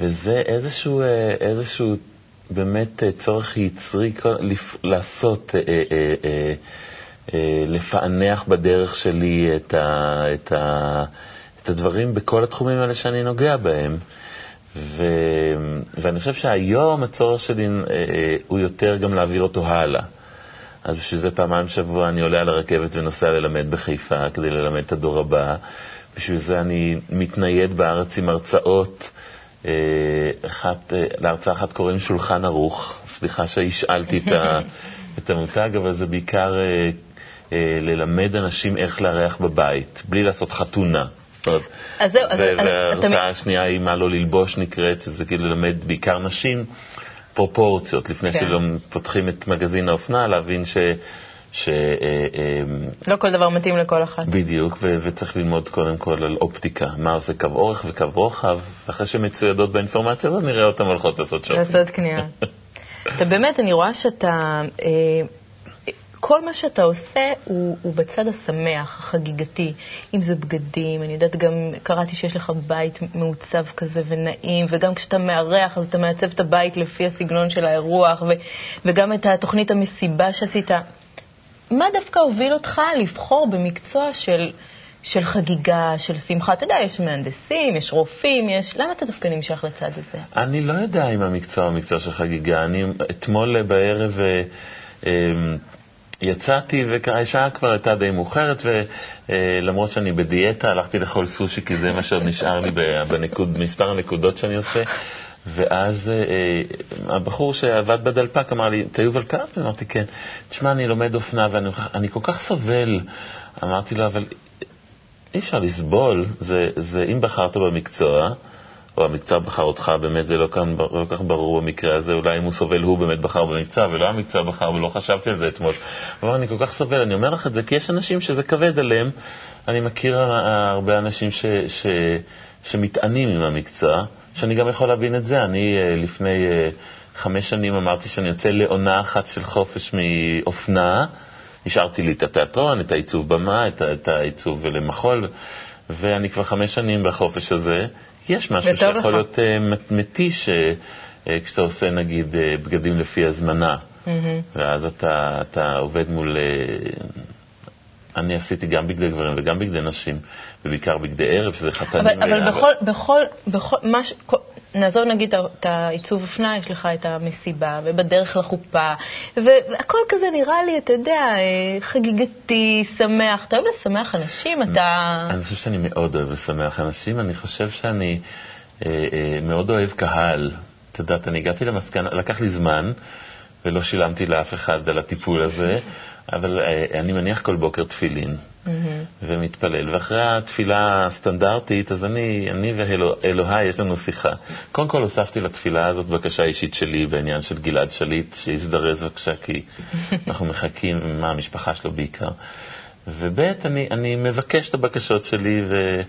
וזה 0.00 0.42
איזשהו, 0.46 1.00
אה, 1.00 1.06
איזשהו 1.40 1.96
באמת 2.50 3.02
אה, 3.02 3.12
צורך 3.18 3.56
יצרי 3.56 4.12
לעשות, 4.84 5.54
לפענח 7.66 8.44
בדרך 8.48 8.96
שלי 8.96 9.50
את, 9.56 9.74
ה, 9.74 10.22
את, 10.34 10.52
ה, 10.52 11.04
את 11.62 11.68
הדברים 11.68 12.14
בכל 12.14 12.44
התחומים 12.44 12.78
האלה 12.78 12.94
שאני 12.94 13.22
נוגע 13.22 13.56
בהם. 13.56 13.96
ו, 14.76 15.04
ואני 15.94 16.18
חושב 16.18 16.34
שהיום 16.34 17.02
הצורך 17.02 17.40
שלי 17.40 17.66
הוא 18.48 18.58
יותר 18.58 18.96
גם 18.96 19.14
להעביר 19.14 19.42
אותו 19.42 19.66
הלאה. 19.66 20.02
אז 20.84 20.96
בשביל 20.96 21.20
זה 21.20 21.30
פעמיים 21.30 21.66
בשבוע 21.66 22.08
אני 22.08 22.20
עולה 22.20 22.40
על 22.40 22.48
הרכבת 22.48 22.96
ונוסע 22.96 23.26
ללמד 23.30 23.70
בחיפה 23.70 24.30
כדי 24.30 24.50
ללמד 24.50 24.82
את 24.86 24.92
הדור 24.92 25.18
הבא. 25.18 25.56
בשביל 26.16 26.38
זה 26.38 26.60
אני 26.60 26.96
מתנייד 27.10 27.76
בארץ 27.76 28.18
עם 28.18 28.28
הרצאות. 28.28 29.10
אה, 29.66 29.70
אחת, 30.46 30.92
אה, 30.92 31.04
להרצאה 31.18 31.52
אחת 31.54 31.72
קוראים 31.72 31.98
שולחן 31.98 32.44
ערוך. 32.44 33.02
סליחה 33.06 33.46
שהשאלתי 33.46 34.18
את, 34.18 34.32
ה, 34.32 34.60
את 35.18 35.30
המותג, 35.30 35.70
אבל 35.76 35.92
זה 35.92 36.06
בעיקר 36.06 36.54
אה, 36.54 36.90
אה, 37.52 37.78
ללמד 37.80 38.36
אנשים 38.36 38.76
איך 38.76 39.02
לארח 39.02 39.36
בבית, 39.40 40.02
בלי 40.08 40.22
לעשות 40.22 40.50
חתונה. 40.52 41.04
זאת 41.32 41.46
אומרת, 41.46 41.62
אז 41.98 42.12
זהו, 42.12 42.22
אז 42.28 42.40
ו- 42.40 42.52
אתה- 42.52 42.62
וההרצאה 42.64 43.28
השנייה 43.28 43.62
היא 43.62 43.80
מה 43.80 43.96
לא 43.96 44.10
ללבוש 44.10 44.58
נקראת, 44.58 45.02
שזה 45.02 45.24
כאילו 45.24 45.44
ללמד 45.48 45.84
בעיקר 45.86 46.18
נשים 46.18 46.64
פרופורציות, 47.34 48.10
לפני 48.10 48.32
כן. 48.32 48.46
שפותחים 48.88 49.28
את 49.28 49.48
מגזין 49.48 49.88
האופנה, 49.88 50.26
להבין 50.26 50.64
ש... 50.64 50.76
ש 51.54 51.68
אה, 51.68 51.74
אה, 51.74 52.62
לא 53.06 53.16
כל 53.16 53.32
דבר 53.32 53.48
מתאים 53.48 53.76
לכל 53.78 54.02
אחת. 54.02 54.26
בדיוק, 54.26 54.78
ו- 54.82 54.96
וצריך 55.02 55.36
ללמוד 55.36 55.68
קודם 55.68 55.96
כל 55.96 56.24
על 56.24 56.36
אופטיקה, 56.40 56.86
מה 56.98 57.12
עושה 57.12 57.32
קו 57.34 57.46
אורך 57.46 57.84
וקו 57.88 58.06
רוחב, 58.14 58.58
ואחרי 58.86 59.06
שמצוידות 59.06 59.72
באינפורמציה 59.72 60.30
הזאת 60.30 60.42
נראה 60.44 60.64
אותן 60.64 60.84
הולכות 60.84 61.18
לעשות 61.18 61.44
שופינג. 61.44 61.58
לעשות 61.58 61.90
קנייה. 61.90 62.26
אתה 63.16 63.24
באמת, 63.24 63.60
אני 63.60 63.72
רואה 63.72 63.94
שאתה, 63.94 64.62
אה, 64.82 64.88
כל 66.20 66.44
מה 66.44 66.54
שאתה 66.54 66.82
עושה 66.82 67.32
הוא, 67.44 67.76
הוא 67.82 67.94
בצד 67.94 68.28
השמח, 68.28 68.98
החגיגתי. 68.98 69.72
אם 70.14 70.22
זה 70.22 70.34
בגדים, 70.34 71.02
אני 71.02 71.12
יודעת 71.12 71.36
גם, 71.36 71.52
קראתי 71.82 72.16
שיש 72.16 72.36
לך 72.36 72.52
בית 72.66 72.98
מעוצב 73.14 73.64
כזה 73.76 74.02
ונעים, 74.08 74.66
וגם 74.68 74.94
כשאתה 74.94 75.18
מארח 75.18 75.78
אז 75.78 75.86
אתה 75.88 75.98
מעצב 75.98 76.26
את 76.26 76.40
הבית 76.40 76.76
לפי 76.76 77.06
הסגנון 77.06 77.50
של 77.50 77.64
האירוח, 77.64 78.22
ו, 78.22 78.26
וגם 78.84 79.12
את 79.12 79.26
התוכנית 79.26 79.70
המסיבה 79.70 80.32
שעשית. 80.32 80.70
מה 81.70 81.84
דווקא 81.92 82.18
הוביל 82.18 82.52
אותך 82.52 82.80
לבחור 83.00 83.48
במקצוע 83.50 84.14
של, 84.14 84.50
של 85.02 85.24
חגיגה, 85.24 85.98
של 85.98 86.18
שמחה? 86.18 86.52
אתה 86.52 86.64
יודע, 86.64 86.76
יש 86.84 87.00
מהנדסים, 87.00 87.76
יש 87.76 87.92
רופאים, 87.92 88.48
יש... 88.48 88.76
למה 88.76 88.92
אתה 88.92 89.06
דווקא 89.06 89.28
נמשך 89.28 89.64
לצד 89.64 89.90
הזה? 89.90 90.24
אני 90.36 90.60
לא 90.60 90.72
יודע 90.72 91.08
אם 91.08 91.22
המקצוע 91.22 91.64
הוא 91.64 91.72
מקצוע 91.72 91.98
של 91.98 92.12
חגיגה. 92.12 92.64
אני 92.64 92.84
אתמול 93.10 93.62
בערב 93.62 94.20
אה, 94.20 94.42
אה, 95.06 95.12
יצאתי, 96.20 96.84
והשעה 96.88 97.50
כבר 97.50 97.70
הייתה 97.70 97.94
די 97.94 98.10
מאוחרת, 98.10 98.62
ולמרות 99.28 99.90
שאני 99.90 100.12
בדיאטה, 100.12 100.68
הלכתי 100.68 100.98
לאכול 100.98 101.26
סושי, 101.26 101.64
כי 101.64 101.76
זה 101.76 101.92
מה 101.92 102.02
שעוד 102.02 102.22
נשאר 102.22 102.60
לי 102.60 102.70
בנקוד, 103.08 103.58
מספר 103.58 103.90
הנקודות 103.90 104.36
שאני 104.36 104.56
עושה. 104.56 104.82
ואז 105.46 106.08
אה, 106.08 106.14
אה, 106.14 107.16
הבחור 107.16 107.54
שעבד 107.54 108.04
בדלפק 108.04 108.52
אמר 108.52 108.68
לי, 108.68 108.86
אתה 108.92 109.02
יובל 109.02 109.22
קרפ? 109.22 109.58
אמרתי, 109.58 109.86
כן. 109.86 110.04
תשמע, 110.48 110.72
אני 110.72 110.86
לומד 110.86 111.14
אופנה 111.14 111.46
ואני 111.50 111.70
אני 111.94 112.08
כל 112.08 112.20
כך 112.22 112.40
סובל. 112.40 113.00
אמרתי 113.64 113.94
לו, 113.94 114.06
אבל 114.06 114.24
אי 115.34 115.38
אפשר 115.38 115.58
לסבול, 115.58 116.24
זה, 116.40 116.68
זה 116.76 117.04
אם 117.12 117.20
בחרת 117.20 117.56
במקצוע, 117.56 118.30
או 118.96 119.04
המקצוע 119.04 119.38
בחר 119.38 119.62
אותך, 119.62 119.92
באמת 120.02 120.26
זה 120.26 120.36
לא, 120.36 120.46
כאן, 120.46 120.76
לא 120.78 121.04
כך 121.08 121.20
ברור 121.20 121.60
במקרה 121.60 121.96
הזה, 121.96 122.12
אולי 122.12 122.38
אם 122.38 122.44
הוא 122.44 122.52
סובל 122.52 122.82
הוא 122.82 122.98
באמת 122.98 123.20
בחר 123.20 123.44
במקצוע, 123.44 123.86
ולא 123.86 124.08
המקצוע 124.08 124.42
בחר, 124.42 124.72
ולא 124.72 124.88
חשבתי 124.88 125.30
על 125.30 125.36
זה 125.36 125.48
אתמול. 125.48 125.74
אמר, 126.24 126.36
אני 126.36 126.48
כל 126.48 126.58
כך 126.58 126.72
סובל, 126.72 127.00
אני 127.00 127.14
אומר 127.14 127.30
לך 127.30 127.46
את 127.46 127.52
זה, 127.52 127.62
כי 127.62 127.74
יש 127.74 127.90
אנשים 127.90 128.20
שזה 128.20 128.42
כבד 128.42 128.78
עליהם. 128.78 129.10
אני 129.68 129.80
מכיר 129.80 130.18
הרבה 130.18 130.98
אנשים 130.98 131.30
ש, 131.30 131.46
ש, 131.68 131.86
שמתענים 132.64 133.28
עם 133.28 133.42
המקצוע, 133.42 134.04
שאני 134.34 134.54
גם 134.54 134.68
יכול 134.68 134.88
להבין 134.88 135.14
את 135.14 135.24
זה. 135.24 135.42
אני 135.42 135.76
אה, 135.76 135.96
לפני 135.96 136.46
אה, 136.46 136.68
חמש 137.14 137.50
שנים 137.50 137.74
אמרתי 137.74 138.08
שאני 138.08 138.28
יוצא 138.28 138.48
לעונה 138.48 139.00
אחת 139.00 139.26
של 139.26 139.42
חופש 139.42 139.94
מאופנה. 139.94 141.06
השארתי 141.66 142.02
לי 142.02 142.12
את 142.12 142.22
התיאטרון, 142.22 142.80
את 142.80 142.92
העיצוב 142.92 143.28
במה, 143.34 143.68
את, 143.68 143.82
את 143.82 144.08
העיצוב 144.08 144.66
למחול, 144.66 145.28
ואני 145.90 146.30
כבר 146.30 146.42
חמש 146.42 146.74
שנים 146.74 147.02
בחופש 147.02 147.52
הזה. 147.52 147.86
יש 148.28 148.50
משהו 148.50 148.76
שיכול 148.76 148.98
לך. 148.98 149.04
להיות 149.06 149.38
uh, 149.38 149.94
מתיש 149.94 150.48
uh, 150.48 151.28
כשאתה 151.44 151.62
עושה 151.62 151.90
נגיד 151.90 152.34
uh, 152.34 152.38
בגדים 152.64 152.98
לפי 152.98 153.24
הזמנה, 153.24 153.76
mm-hmm. 153.76 154.08
ואז 154.56 154.84
אתה, 154.84 155.38
אתה 155.40 155.76
עובד 155.76 156.10
מול... 156.10 156.36
אני 158.16 158.34
עשיתי 158.34 158.66
גם 158.66 158.88
בגדי 158.88 159.08
גברים 159.08 159.34
וגם 159.36 159.58
בגדי 159.58 159.80
נשים, 159.80 160.18
ובעיקר 160.64 160.98
בגדי 160.98 161.38
ערב, 161.38 161.52
שזה 161.52 161.72
חתנים. 161.72 162.06
אבל, 162.06 162.22
אבל 162.22 162.50
בכל, 162.50 162.70
בכל, 162.82 163.20
בכל, 163.46 163.76
מש, 163.82 164.14
כל, 164.26 164.36
נעזוב 164.74 165.04
נגיד 165.04 165.34
את 165.34 165.66
העיצוב 165.66 166.22
אופנה, 166.22 166.56
יש 166.56 166.70
לך 166.70 166.88
את 166.94 167.06
המסיבה, 167.06 167.80
ובדרך 167.84 168.36
לחופה, 168.36 168.92
והכל 169.36 169.98
כזה 170.08 170.26
נראה 170.32 170.64
לי, 170.66 170.78
אתה 170.78 170.92
יודע, 170.92 171.36
חגיגתי, 171.80 172.84
שמח. 172.98 173.44
אתה 173.48 173.56
אוהב 173.56 173.66
לשמח 173.74 174.14
אנשים? 174.14 174.62
אתה... 174.62 175.18
אני 175.30 175.44
חושב 175.44 175.56
שאני 175.56 175.78
מאוד 175.78 176.16
אוהב 176.16 176.30
לשמח 176.30 176.80
אנשים. 176.80 177.20
אני 177.20 177.34
חושב 177.34 177.70
שאני 177.70 178.20
אה, 178.86 178.90
אה, 178.90 179.38
מאוד 179.42 179.70
אוהב 179.70 179.90
קהל. 179.90 180.50
את 180.92 180.98
יודעת, 180.98 181.28
אני 181.28 181.38
הגעתי 181.38 181.64
למסקנה, 181.64 182.10
לקח 182.10 182.40
לי 182.40 182.48
זמן, 182.48 182.92
ולא 183.64 183.82
שילמתי 183.82 184.26
לאף 184.26 184.54
אחד 184.54 184.88
על 184.88 184.98
הטיפול 184.98 185.42
הזה, 185.42 185.72
אבל 186.32 186.60
אה, 186.60 187.00
אני 187.00 187.12
מניח 187.12 187.40
כל 187.40 187.56
בוקר 187.56 187.84
תפילין 187.84 188.36
ומתפלל, 189.22 189.90
ואחרי 189.90 190.22
התפילה 190.22 191.06
הסטנדרטית, 191.06 191.92
אז 191.92 192.04
אני, 192.04 192.50
אני 192.50 192.72
ואלוהי, 192.76 193.64
יש 193.64 193.80
לנו 193.80 193.96
שיחה. 193.96 194.32
קודם 194.72 194.88
כל 194.88 195.02
הוספתי 195.02 195.40
לתפילה 195.40 195.86
הזאת 195.86 196.06
בקשה 196.06 196.42
אישית 196.42 196.74
שלי 196.74 197.06
בעניין 197.06 197.40
של 197.40 197.58
גלעד 197.58 197.90
שליט, 197.90 198.34
שיזדרז 198.34 199.02
בבקשה, 199.02 199.36
כי 199.36 199.62
אנחנו 200.28 200.46
מחכים, 200.46 201.20
מה 201.20 201.30
המשפחה 201.30 201.74
שלו 201.74 201.92
בעיקר. 201.92 202.28
וב' 203.08 203.40
אני, 203.40 203.88
אני 203.90 204.16
מבקש 204.16 204.68
את 204.68 204.74
הבקשות 204.74 205.24
שלי 205.24 205.62
ו, 205.68 206.00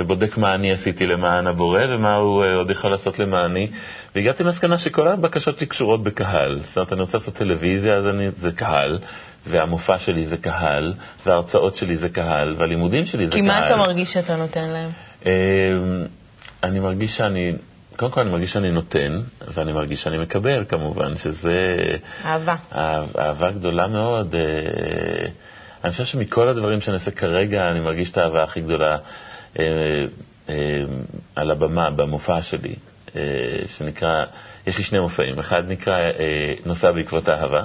ובודק 0.00 0.38
מה 0.38 0.54
אני 0.54 0.72
עשיתי 0.72 1.06
למען 1.06 1.46
הבורא 1.46 1.80
ומה 1.88 2.14
הוא 2.14 2.44
uh, 2.44 2.46
עוד 2.58 2.70
יכול 2.70 2.90
לעשות 2.90 3.18
למעני. 3.18 3.70
והגעתי 4.14 4.44
למסקנה 4.44 4.78
שכל 4.78 5.08
הבקשות 5.08 5.58
שלי 5.58 5.66
קשורות 5.66 6.02
בקהל. 6.02 6.58
זאת 6.62 6.76
אומרת, 6.76 6.92
אני 6.92 7.00
רוצה 7.00 7.18
לעשות 7.18 7.34
טלוויזיה, 7.34 7.94
אז 7.94 8.06
אני, 8.06 8.30
זה 8.36 8.52
קהל, 8.52 8.98
והמופע 9.46 9.98
שלי 9.98 10.26
זה 10.26 10.36
קהל, 10.36 10.94
וההרצאות 11.26 11.74
שלי 11.76 11.96
זה 11.96 12.08
קהל, 12.08 12.54
והלימודים 12.58 13.06
שלי 13.06 13.26
זה 13.26 13.32
כי 13.32 13.38
קהל. 13.38 13.46
מה 13.48 13.66
אתה 13.66 13.76
מרגיש 13.76 14.12
שאתה 14.12 14.36
נותן 14.36 14.70
להם? 14.70 14.90
Uh, 15.22 15.26
אני 16.62 16.80
מרגיש 16.80 17.16
שאני, 17.16 17.52
קודם 17.96 18.12
כל 18.12 18.20
אני 18.20 18.30
מרגיש 18.30 18.52
שאני 18.52 18.70
נותן, 18.70 19.20
ואני 19.48 19.72
מרגיש 19.72 20.02
שאני 20.02 20.18
מקבל 20.18 20.64
כמובן, 20.68 21.16
שזה... 21.16 21.76
אהבה. 22.24 22.56
אהב, 22.74 23.16
אהבה 23.18 23.50
גדולה 23.50 23.86
מאוד. 23.86 24.34
Uh, 24.34 24.38
אני 25.84 25.92
חושב 25.92 26.04
שמכל 26.04 26.48
הדברים 26.48 26.80
שאני 26.80 26.94
עושה 26.94 27.10
כרגע, 27.10 27.68
אני 27.70 27.80
מרגיש 27.80 28.10
את 28.10 28.18
האהבה 28.18 28.42
הכי 28.42 28.60
גדולה 28.60 28.96
אה, 29.58 29.64
אה, 30.48 30.54
על 31.36 31.50
הבמה, 31.50 31.90
במופע 31.90 32.42
שלי, 32.42 32.74
אה, 33.16 33.22
שנקרא, 33.66 34.24
יש 34.66 34.78
לי 34.78 34.84
שני 34.84 34.98
מופעים, 35.00 35.38
אחד 35.38 35.62
נקרא 35.68 35.98
אה, 35.98 36.08
נוסע 36.66 36.92
בעקבות 36.92 37.28
האהבה, 37.28 37.60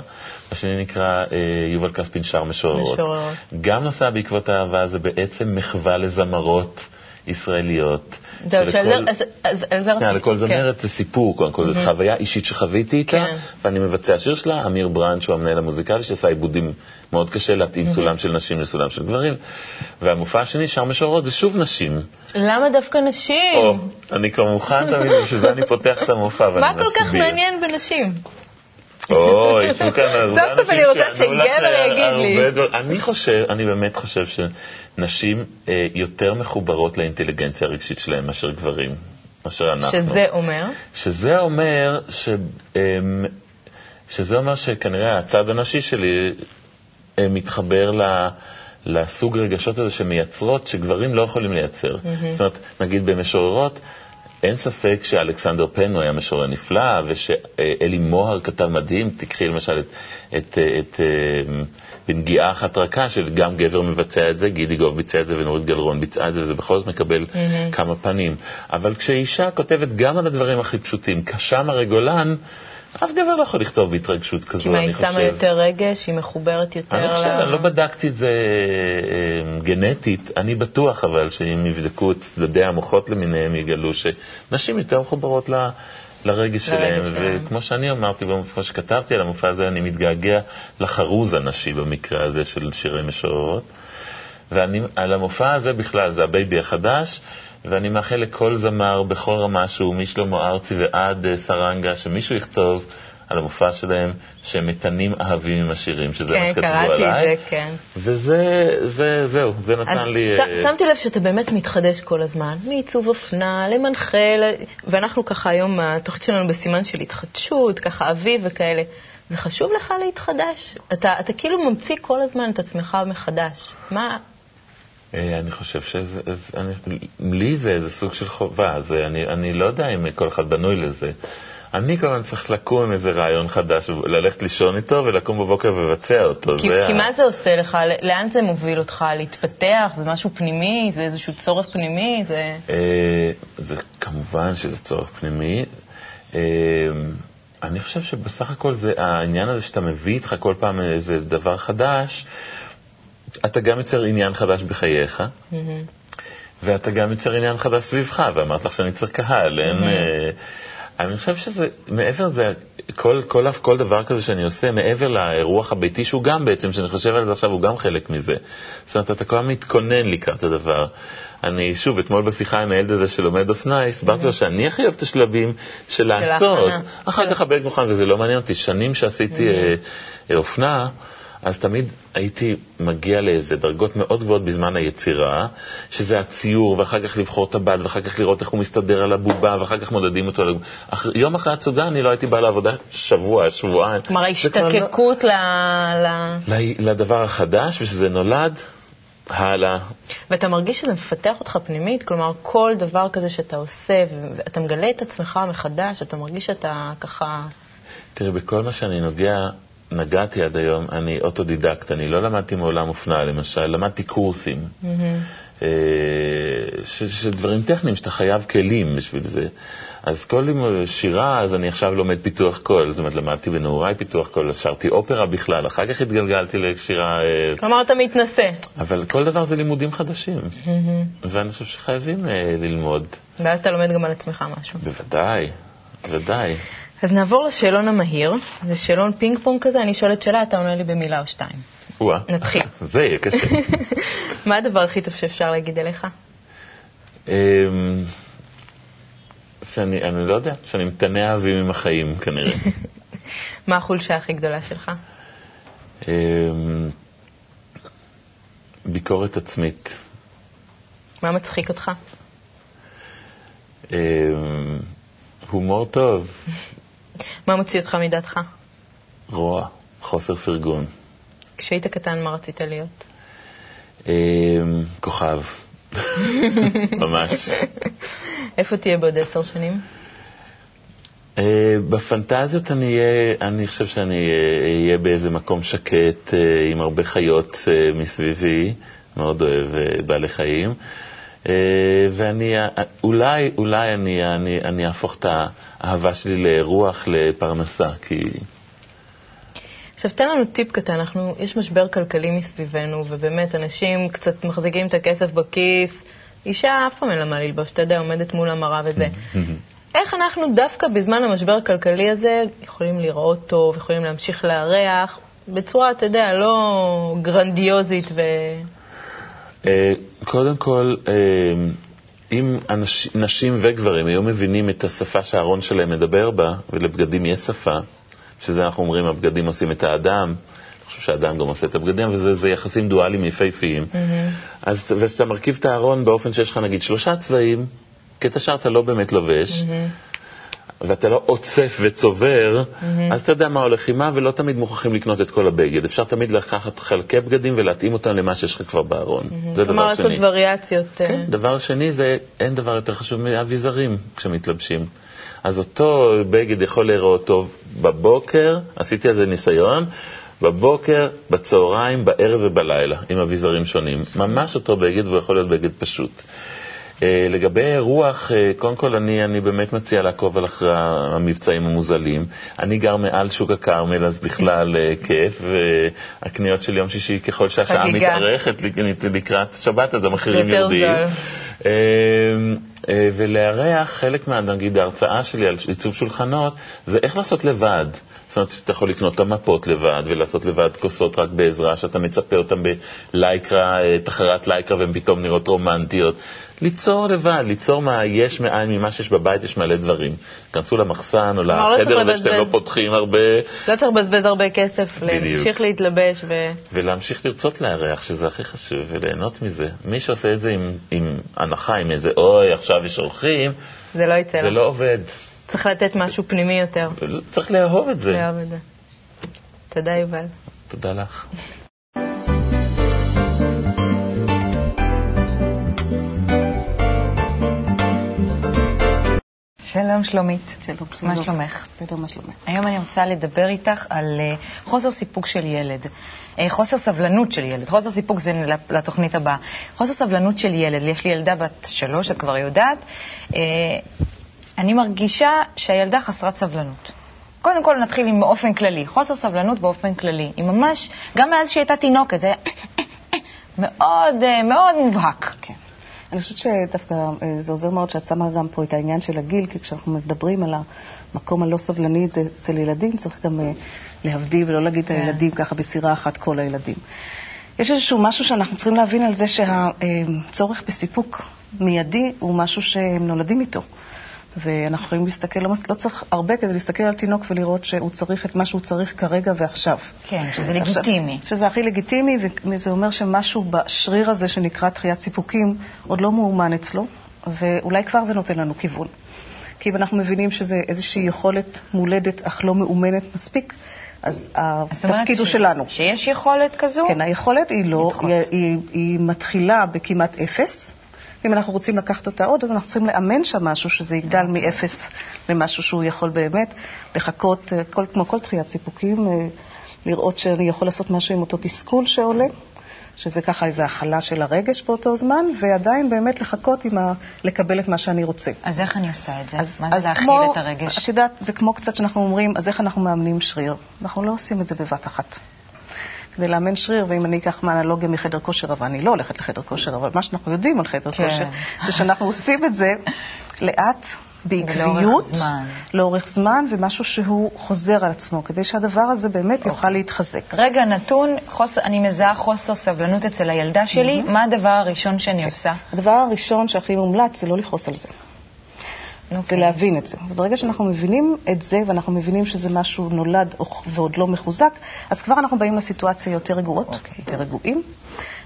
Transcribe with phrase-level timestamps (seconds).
[0.52, 1.38] השני נקרא אה,
[1.74, 2.94] יובל כספין שר משוררות.
[3.00, 3.34] משוררות.
[3.62, 6.86] גם נוסע בעקבות האהבה זה בעצם מחווה לזמרות
[7.28, 8.18] ישראליות.
[8.46, 10.38] זהו, שנייה, לכל כן.
[10.38, 13.36] זמרת זה סיפור, קודם כל, זו חוויה אישית שחוויתי איתה, כן.
[13.62, 16.74] ואני מבצע שיר שלה, אמיר ברנד, שהוא המנהל המוזיקלי, שעשה עיבודים
[17.14, 19.34] מאוד קשה להתאים סולם של נשים לסולם של גברים.
[20.02, 22.00] והמופע השני, שר משוררות, זה שוב נשים.
[22.36, 23.80] למה דווקא נשים?
[24.12, 26.74] אני כבר מוכן תמיד, בשביל זה אני פותח את המופע מה.
[26.74, 28.14] כל כך מעניין בנשים?
[29.10, 31.36] או, ישבו כאן הרבה סוף סוף אנשים אני רוצה שגבר
[31.92, 32.06] יגיד
[32.44, 32.52] לי.
[32.52, 38.92] דבר- אני חושב, אני באמת חושב שנשים אה, יותר מחוברות לאינטליגנציה הרגשית שלהם מאשר גברים,
[39.46, 40.00] מאשר אנחנו.
[40.00, 40.64] שזה אומר?
[40.96, 42.30] שזה אומר ש...
[42.76, 43.26] אמ,
[44.10, 46.34] שזה אומר שכנראה הצד הנשי שלי
[47.20, 48.28] אה, מתחבר ל...
[48.86, 51.96] לסוג רגשות הזה שמייצרות, שגברים לא יכולים לייצר.
[52.32, 53.80] זאת אומרת, נגיד במשוררות,
[54.44, 59.86] אין ספק שאלכסנדר הוא היה משורר נפלא, ושאלי מוהר כתב מדהים, תקחי למשל את,
[60.38, 61.64] את, את, אה,
[62.08, 66.00] בנגיעה אחת רכה, שגם גבר מבצע את זה, גידי גוב ביצע את זה ונורית גלרון
[66.00, 67.26] ביצעה את זה, וזה בכל זאת מקבל
[67.72, 68.36] כמה פנים.
[68.74, 72.36] אבל כשאישה כותבת גם על הדברים הכי פשוטים, כשם הרי גולן,
[73.04, 75.12] אף גבר לא יכול לכתוב בהתרגשות כזו, כי מה, אני היא חושב.
[75.12, 79.60] שמה יותר רגש, היא מחוברת יותר אני חושב, ל- אני לא בדקתי את זה אה,
[79.60, 85.70] גנטית, אני בטוח אבל שאם יבדקו את צדדי המוחות למיניהם, יגלו שנשים יותר מחוברות ל...
[86.26, 87.40] לרגש שלהם, שלהם.
[87.46, 90.40] וכמו שאני אמרתי, כמו שכתבתי על המופע הזה, אני מתגעגע
[90.80, 93.64] לחרוז הנשי במקרה הזה של שירי משוררות.
[94.52, 97.22] ועל המופע הזה בכלל, זה ה baby החדש,
[97.70, 102.86] ואני מאחל לכל זמר בכל רמה שהוא, משלמה ארצי ועד אה, סרנגה, שמישהו יכתוב
[103.30, 104.14] על המופע שלהם
[104.44, 107.34] שהם מתנים אהבים עם השירים, שזה מה כן, שכתבו קראתי עליי.
[107.34, 107.70] את זה, כן.
[107.98, 110.38] וזה, זה, זהו, זה נתן לי...
[110.38, 114.18] ש- אה, שמתי לב שאתה באמת מתחדש כל הזמן, מעיצוב אופנה למנחה,
[114.88, 118.84] ואנחנו ככה היום, התוכנית שלנו בסימן של התחדשות, ככה אביב וכאלה.
[119.30, 120.78] זה חשוב לך להתחדש?
[120.94, 123.68] אתה, אתה כאילו ממציא כל הזמן את עצמך מחדש.
[123.92, 124.18] מה,
[125.16, 126.22] אני חושב שזה,
[126.58, 126.74] אני,
[127.20, 130.76] לי זה איזה סוג של חובה, זה, אני, אני לא יודע אם כל אחד בנוי
[130.76, 131.12] לזה.
[131.74, 136.24] אני כל הזמן צריך לקום עם איזה רעיון חדש, ללכת לישון איתו ולקום בבוקר ולבצע
[136.24, 136.58] אותו.
[136.58, 137.78] כי, זה כי ה- מה זה עושה לך?
[138.02, 139.06] לאן זה מוביל אותך?
[139.18, 139.92] להתפתח?
[139.98, 140.92] זה משהו פנימי?
[140.94, 142.24] זה איזשהו צורך פנימי?
[142.24, 142.58] זה...
[142.70, 145.66] אה, זה כמובן שזה צורך פנימי.
[146.36, 146.40] אה,
[147.64, 152.26] אני חושב שבסך הכל זה העניין הזה שאתה מביא איתך כל פעם איזה דבר חדש,
[153.46, 155.24] אתה גם יוצר עניין חדש בחייך,
[156.64, 159.84] ואתה גם יוצר עניין חדש סביבך, ואמרת לך שאני צריך קהל, אין...
[159.84, 160.30] אה,
[161.00, 162.54] אני חושב שזה, מעבר לזה,
[162.96, 167.16] כל, כל, כל דבר כזה שאני עושה, מעבר לאירוח הביתי, שהוא גם בעצם, שאני חושב
[167.16, 168.36] על זה עכשיו, הוא גם חלק מזה.
[168.86, 170.88] זאת אומרת, אתה כל הזמן מתכונן לקראת הדבר.
[171.44, 175.02] אני, שוב, אתמול בשיחה עם הילד הזה שלומד אופנה, הסברתי לו שאני הכי אוהב את
[175.02, 175.54] השלבים
[175.90, 176.72] של לעשות.
[177.06, 178.56] אחר כך הבלג מוכן, וזה לא מעניין אותי.
[178.56, 179.76] שנים שעשיתי אה,
[180.32, 180.88] אה, אופנה,
[181.46, 185.48] אז תמיד הייתי מגיע לאיזה דרגות מאוד גבוהות בזמן היצירה,
[185.90, 189.58] שזה הציור, ואחר כך לבחור את הבד, ואחר כך לראות איך הוא מסתדר על הבובה,
[189.60, 190.44] ואחר כך מודדים אותו.
[190.90, 191.06] אח...
[191.16, 194.02] יום אחרי הצגה אני לא הייתי בא לעבודה שבוע, שבועיים.
[194.02, 195.28] כלומר, לא- ההשתקקות ל...
[195.28, 196.08] ל...
[196.48, 198.60] ל- לדבר החדש, ושזה נולד,
[199.30, 199.78] הלאה.
[200.30, 202.04] ואתה מרגיש שזה מפתח אותך פנימית?
[202.04, 204.04] כלומר, כל דבר כזה שאתה עושה,
[204.38, 207.48] ואתה מגלה את עצמך מחדש, אתה מרגיש שאתה ככה...
[208.14, 209.36] תראי, בכל מה שאני נוגע,
[209.92, 214.58] נגעתי עד היום, אני אוטודידקט, אני לא למדתי מעולם אופנה, למשל, למדתי קורסים.
[215.64, 215.68] אה,
[216.84, 219.48] ש- של דברים טכניים, שאתה חייב כלים בשביל זה.
[220.04, 222.90] אז כל לימוד שירה, אז אני עכשיו לומד פיתוח קול.
[222.92, 227.18] זאת אומרת, למדתי בנעוריי פיתוח קול, שרתי אופרה בכלל, אחר כך התגלגלתי לשירה...
[227.52, 228.50] אה, כלומר, אתה מתנשא.
[228.80, 230.40] אבל כל דבר זה לימודים חדשים.
[231.24, 233.08] ואני חושב שחייבים אה, ללמוד.
[233.40, 234.80] ואז אתה לומד גם על עצמך משהו.
[234.80, 235.50] בוודאי,
[236.06, 236.56] בוודאי.
[237.02, 238.34] אז נעבור לשאלון המהיר.
[238.68, 241.60] זה שאלון פינג פונג כזה, אני שואלת שאלה, אתה עונה לי במילה או שתיים.
[242.02, 242.20] וואה.
[242.30, 242.62] נתחיל.
[242.92, 243.48] זה יהיה קשה.
[244.46, 246.08] מה הדבר הכי טוב שאפשר להגיד עליך?
[247.28, 247.34] אמ,
[249.64, 252.58] שאני, אני לא יודע, שאני מתנה אהבים עם החיים כנראה.
[253.68, 254.92] מה החולשה הכי גדולה שלך?
[256.08, 256.90] אמ,
[258.86, 259.90] ביקורת עצמית.
[261.24, 261.92] מה מצחיק אותך?
[263.92, 263.98] אמ,
[265.50, 266.32] הומור טוב,
[267.48, 268.40] מה מוציא אותך מדעתך?
[269.30, 269.68] רוע,
[270.02, 270.86] חוסר פרגון.
[271.58, 273.04] כשהיית קטן, מה רצית להיות?
[274.08, 274.12] אמ,
[275.00, 275.42] כוכב.
[277.04, 277.50] ממש.
[278.58, 279.82] איפה תהיה בעוד עשר שנים?
[281.38, 287.04] אה, בפנטזיות אני אהיה, אני חושב שאני אה, אהיה באיזה מקום שקט אה, עם הרבה
[287.04, 287.58] חיות
[287.96, 288.74] מסביבי,
[289.18, 289.68] מאוד אוהב
[290.06, 290.74] בעלי חיים,
[292.12, 292.68] ואני, אה,
[293.04, 298.24] אולי, אולי אני, אני, אני אהפוך את האהבה שלי לרוח, לפרנסה, כי...
[299.96, 304.94] עכשיו, תן לנו טיפ קטן, אנחנו, יש משבר כלכלי מסביבנו, ובאמת, אנשים קצת מחזיקים את
[304.94, 306.04] הכסף בכיס.
[306.46, 309.06] אישה אף פעם אין לה מה ללבוש, אתה יודע, עומדת מול המראה וזה.
[309.96, 316.06] איך אנחנו דווקא בזמן המשבר הכלכלי הזה יכולים לראות טוב, יכולים להמשיך לארח, בצורה, אתה
[316.06, 318.22] יודע, לא גרנדיוזית ו...
[319.68, 321.14] אה, קודם כל, אה,
[322.32, 327.78] אם אנש, נשים וגברים היו מבינים את השפה שהארון שלהם מדבר בה, ולבגדים יש שפה,
[328.42, 332.50] שזה אנחנו אומרים, הבגדים עושים את האדם, אני חושב שהאדם גם עושה את הבגדים, וזה
[332.50, 333.84] יחסים דואליים יפהפיים.
[333.84, 334.66] Mm-hmm.
[334.70, 337.66] אז כשאתה מרכיב את הארון באופן שיש לך נגיד שלושה צבעים,
[338.20, 339.64] כי את השאר אתה לא באמת לובש,
[340.82, 342.64] ואתה לא אוצף וצובר,
[343.12, 345.86] אז אתה יודע מה הולך עם מה, ולא תמיד מוכרחים לקנות את כל הבגד.
[345.86, 349.24] אפשר תמיד לקחת חלקי בגדים ולהתאים אותם למה שיש לך כבר בארון.
[349.54, 350.28] זה כלומר, דבר לעשות שני.
[350.28, 350.86] וריאציות.
[351.02, 354.86] אה, כן, דבר שני זה, אין דבר יותר חשוב מאביזרים כשמתלבשים.
[355.44, 359.86] אז אותו בגד יכול להיראות טוב בבוקר, עשיתי על זה ניסיון,
[360.42, 364.00] בבוקר, בצהריים, בערב ובלילה, עם אביזרים שונים.
[364.16, 366.22] ממש אותו בגד, והוא יכול להיות בגד פשוט.
[367.04, 370.72] אה, לגבי רוח, אה, קודם כל אני, אני באמת מציע לעקוב על אחרי
[371.16, 372.26] המבצעים המוזלים.
[372.60, 375.42] אני גר מעל שוק הכרמל, אז בכלל אה, כיף,
[376.22, 377.78] והקניות של יום שישי, ככל שהשעה.
[378.18, 380.82] מתארכת לק- לקראת שבת, אז המחירים יורדים.
[382.90, 386.54] אה, ולארח, חלק נגיד, ההרצאה שלי על עיצוב שולחנות,
[386.88, 387.86] זה איך לעשות לבד.
[388.28, 392.36] זאת אומרת, שאתה יכול לקנות את המפות לבד, ולעשות לבד כוסות רק בעזרה, שאתה מצפה
[392.36, 392.56] אותן
[393.14, 396.16] בלייקרה, אה, תחרת לייקרה, והן פתאום נראות רומנטיות.
[396.62, 400.16] ליצור לבד, ליצור מה יש מאין, ממה שיש בבית, יש מלא דברים.
[400.54, 402.46] כנסו למחסן או לחדר הזה שאתם לא.
[402.52, 403.20] פותחים הרבה,
[403.68, 405.02] לא צריך לבזבז הרבה כסף.
[405.02, 406.34] להמשיך להתלבש ו...
[406.74, 409.68] ולהמשיך לרצות לארח, שזה הכי חשוב, וליהנות מזה.
[409.86, 413.52] מי שעושה את זה עם, עם הנחה, עם איזה אוי, עכשיו יש אורחים,
[413.94, 414.50] זה לא יצא זה.
[414.50, 415.00] לא עובד.
[415.48, 416.90] צריך לתת משהו פנימי יותר.
[417.32, 418.12] צריך לאהוב את זה.
[418.12, 418.58] לאהוב את זה.
[419.70, 420.26] תודה, יובל.
[420.68, 421.28] תודה לך.
[429.76, 430.56] שלום שלומית.
[430.66, 431.26] שלום, מה שלום.
[431.26, 431.68] שלומך?
[431.76, 432.34] בסדר, מה שלומך?
[432.46, 435.88] היום אני רוצה לדבר איתך על אה, חוסר סיפוק של ילד,
[436.40, 437.70] אה, חוסר סבלנות של ילד.
[437.70, 438.32] חוסר סיפוק זה
[438.70, 439.38] לתוכנית הבאה.
[439.78, 442.86] חוסר סבלנות של ילד, יש לי ילדה בת שלוש, את כבר יודעת.
[443.36, 443.40] אה,
[444.58, 446.92] אני מרגישה שהילדה חסרת סבלנות.
[447.42, 450.32] קודם כל נתחיל עם באופן כללי, חוסר סבלנות באופן כללי.
[450.38, 452.36] היא ממש, גם מאז שהיא הייתה תינוקת, זה היה
[453.58, 455.36] מאוד אה, מאוד מובהק.
[455.42, 455.54] כן.
[456.12, 459.46] אני חושבת שדווקא אה, זה עוזר מאוד שאת שמה גם פה את העניין של הגיל,
[459.46, 460.54] כי כשאנחנו מדברים על
[461.14, 463.52] המקום הלא סבלני אצל- ילדים, צריך גם אה,
[464.04, 464.94] להבדיל ולא להגיד את כן.
[465.02, 466.76] הילדים ככה בסירה אחת כל הילדים.
[467.60, 471.22] יש איזשהו משהו שאנחנו צריכים להבין על זה שהצורך בסיפוק
[471.60, 473.62] מיידי הוא משהו שהם נולדים איתו.
[474.38, 478.36] ואנחנו יכולים להסתכל, לא, לא צריך הרבה כדי להסתכל על תינוק ולראות שהוא צריך את
[478.36, 479.78] מה שהוא צריך כרגע ועכשיו.
[480.08, 481.20] כן, שזה עכשיו, לגיטימי.
[481.26, 486.86] שזה הכי לגיטימי, וזה אומר שמשהו בשריר הזה שנקרא תחיית סיפוקים עוד לא מאומן אצלו,
[487.28, 488.88] ואולי כבר זה נותן לנו כיוון.
[489.60, 493.54] כי אם אנחנו מבינים שזה איזושהי יכולת מולדת אך לא מאומנת מספיק,
[494.02, 495.66] אז התפקיד הוא ש- שלנו.
[495.68, 496.86] שיש יכולת כזו?
[496.88, 497.92] כן, היכולת היא לא.
[498.02, 500.72] היא, היא, היא מתחילה בכמעט אפס.
[501.26, 504.80] אם אנחנו רוצים לקחת אותה עוד, אז אנחנו צריכים לאמן שם משהו, שזה יגדל מאפס
[505.30, 506.54] למשהו שהוא יכול באמת
[506.96, 509.28] לחכות, אה, כל, כמו כל דחיית סיפוקים, אה,
[509.86, 512.26] לראות שאני יכול לעשות משהו עם אותו תסכול שעולה,
[512.96, 516.94] שזה ככה איזו הכלה של הרגש באותו זמן, ועדיין באמת לחכות עם ה...
[517.24, 518.32] לקבל את מה שאני רוצה.
[518.44, 519.38] אז איך אני עושה את זה?
[519.38, 520.78] מה זה אז להכיל כמו- את הרגש?
[520.84, 523.56] את יודעת, זה כמו קצת שאנחנו אומרים, אז איך אנחנו מאמנים שריר?
[523.82, 525.20] אנחנו לא עושים את זה בבת אחת.
[526.16, 529.76] כדי לאמן שריר, ואם אני אקח מאנלוגיה מחדר כושר, אבל אני לא הולכת לחדר כושר,
[529.76, 531.04] אבל מה שאנחנו יודעים על חדר כן.
[531.04, 531.26] כושר,
[531.66, 532.74] זה שאנחנו עושים את זה
[533.42, 533.86] לאט
[534.26, 535.46] בעקביות, זמן.
[535.74, 540.34] לאורך זמן, ומשהו שהוא חוזר על עצמו, כדי שהדבר הזה באמת יוכל להתחזק.
[540.34, 545.54] רגע נתון, חוסר, אני מזהה חוסר סבלנות אצל הילדה שלי, מה הדבר הראשון שאני עושה?
[545.74, 547.88] הדבר הראשון שהכי מומלץ זה לא לכעוס על זה.
[549.10, 549.38] זה אוקיי.
[549.38, 549.98] להבין את זה.
[550.10, 553.36] וברגע שאנחנו מבינים את זה, ואנחנו מבינים שזה משהו נולד
[553.68, 556.94] ועוד לא מחוזק, אז כבר אנחנו באים לסיטואציה יותר רגועות, אוקיי.
[556.98, 557.62] יותר רגועים,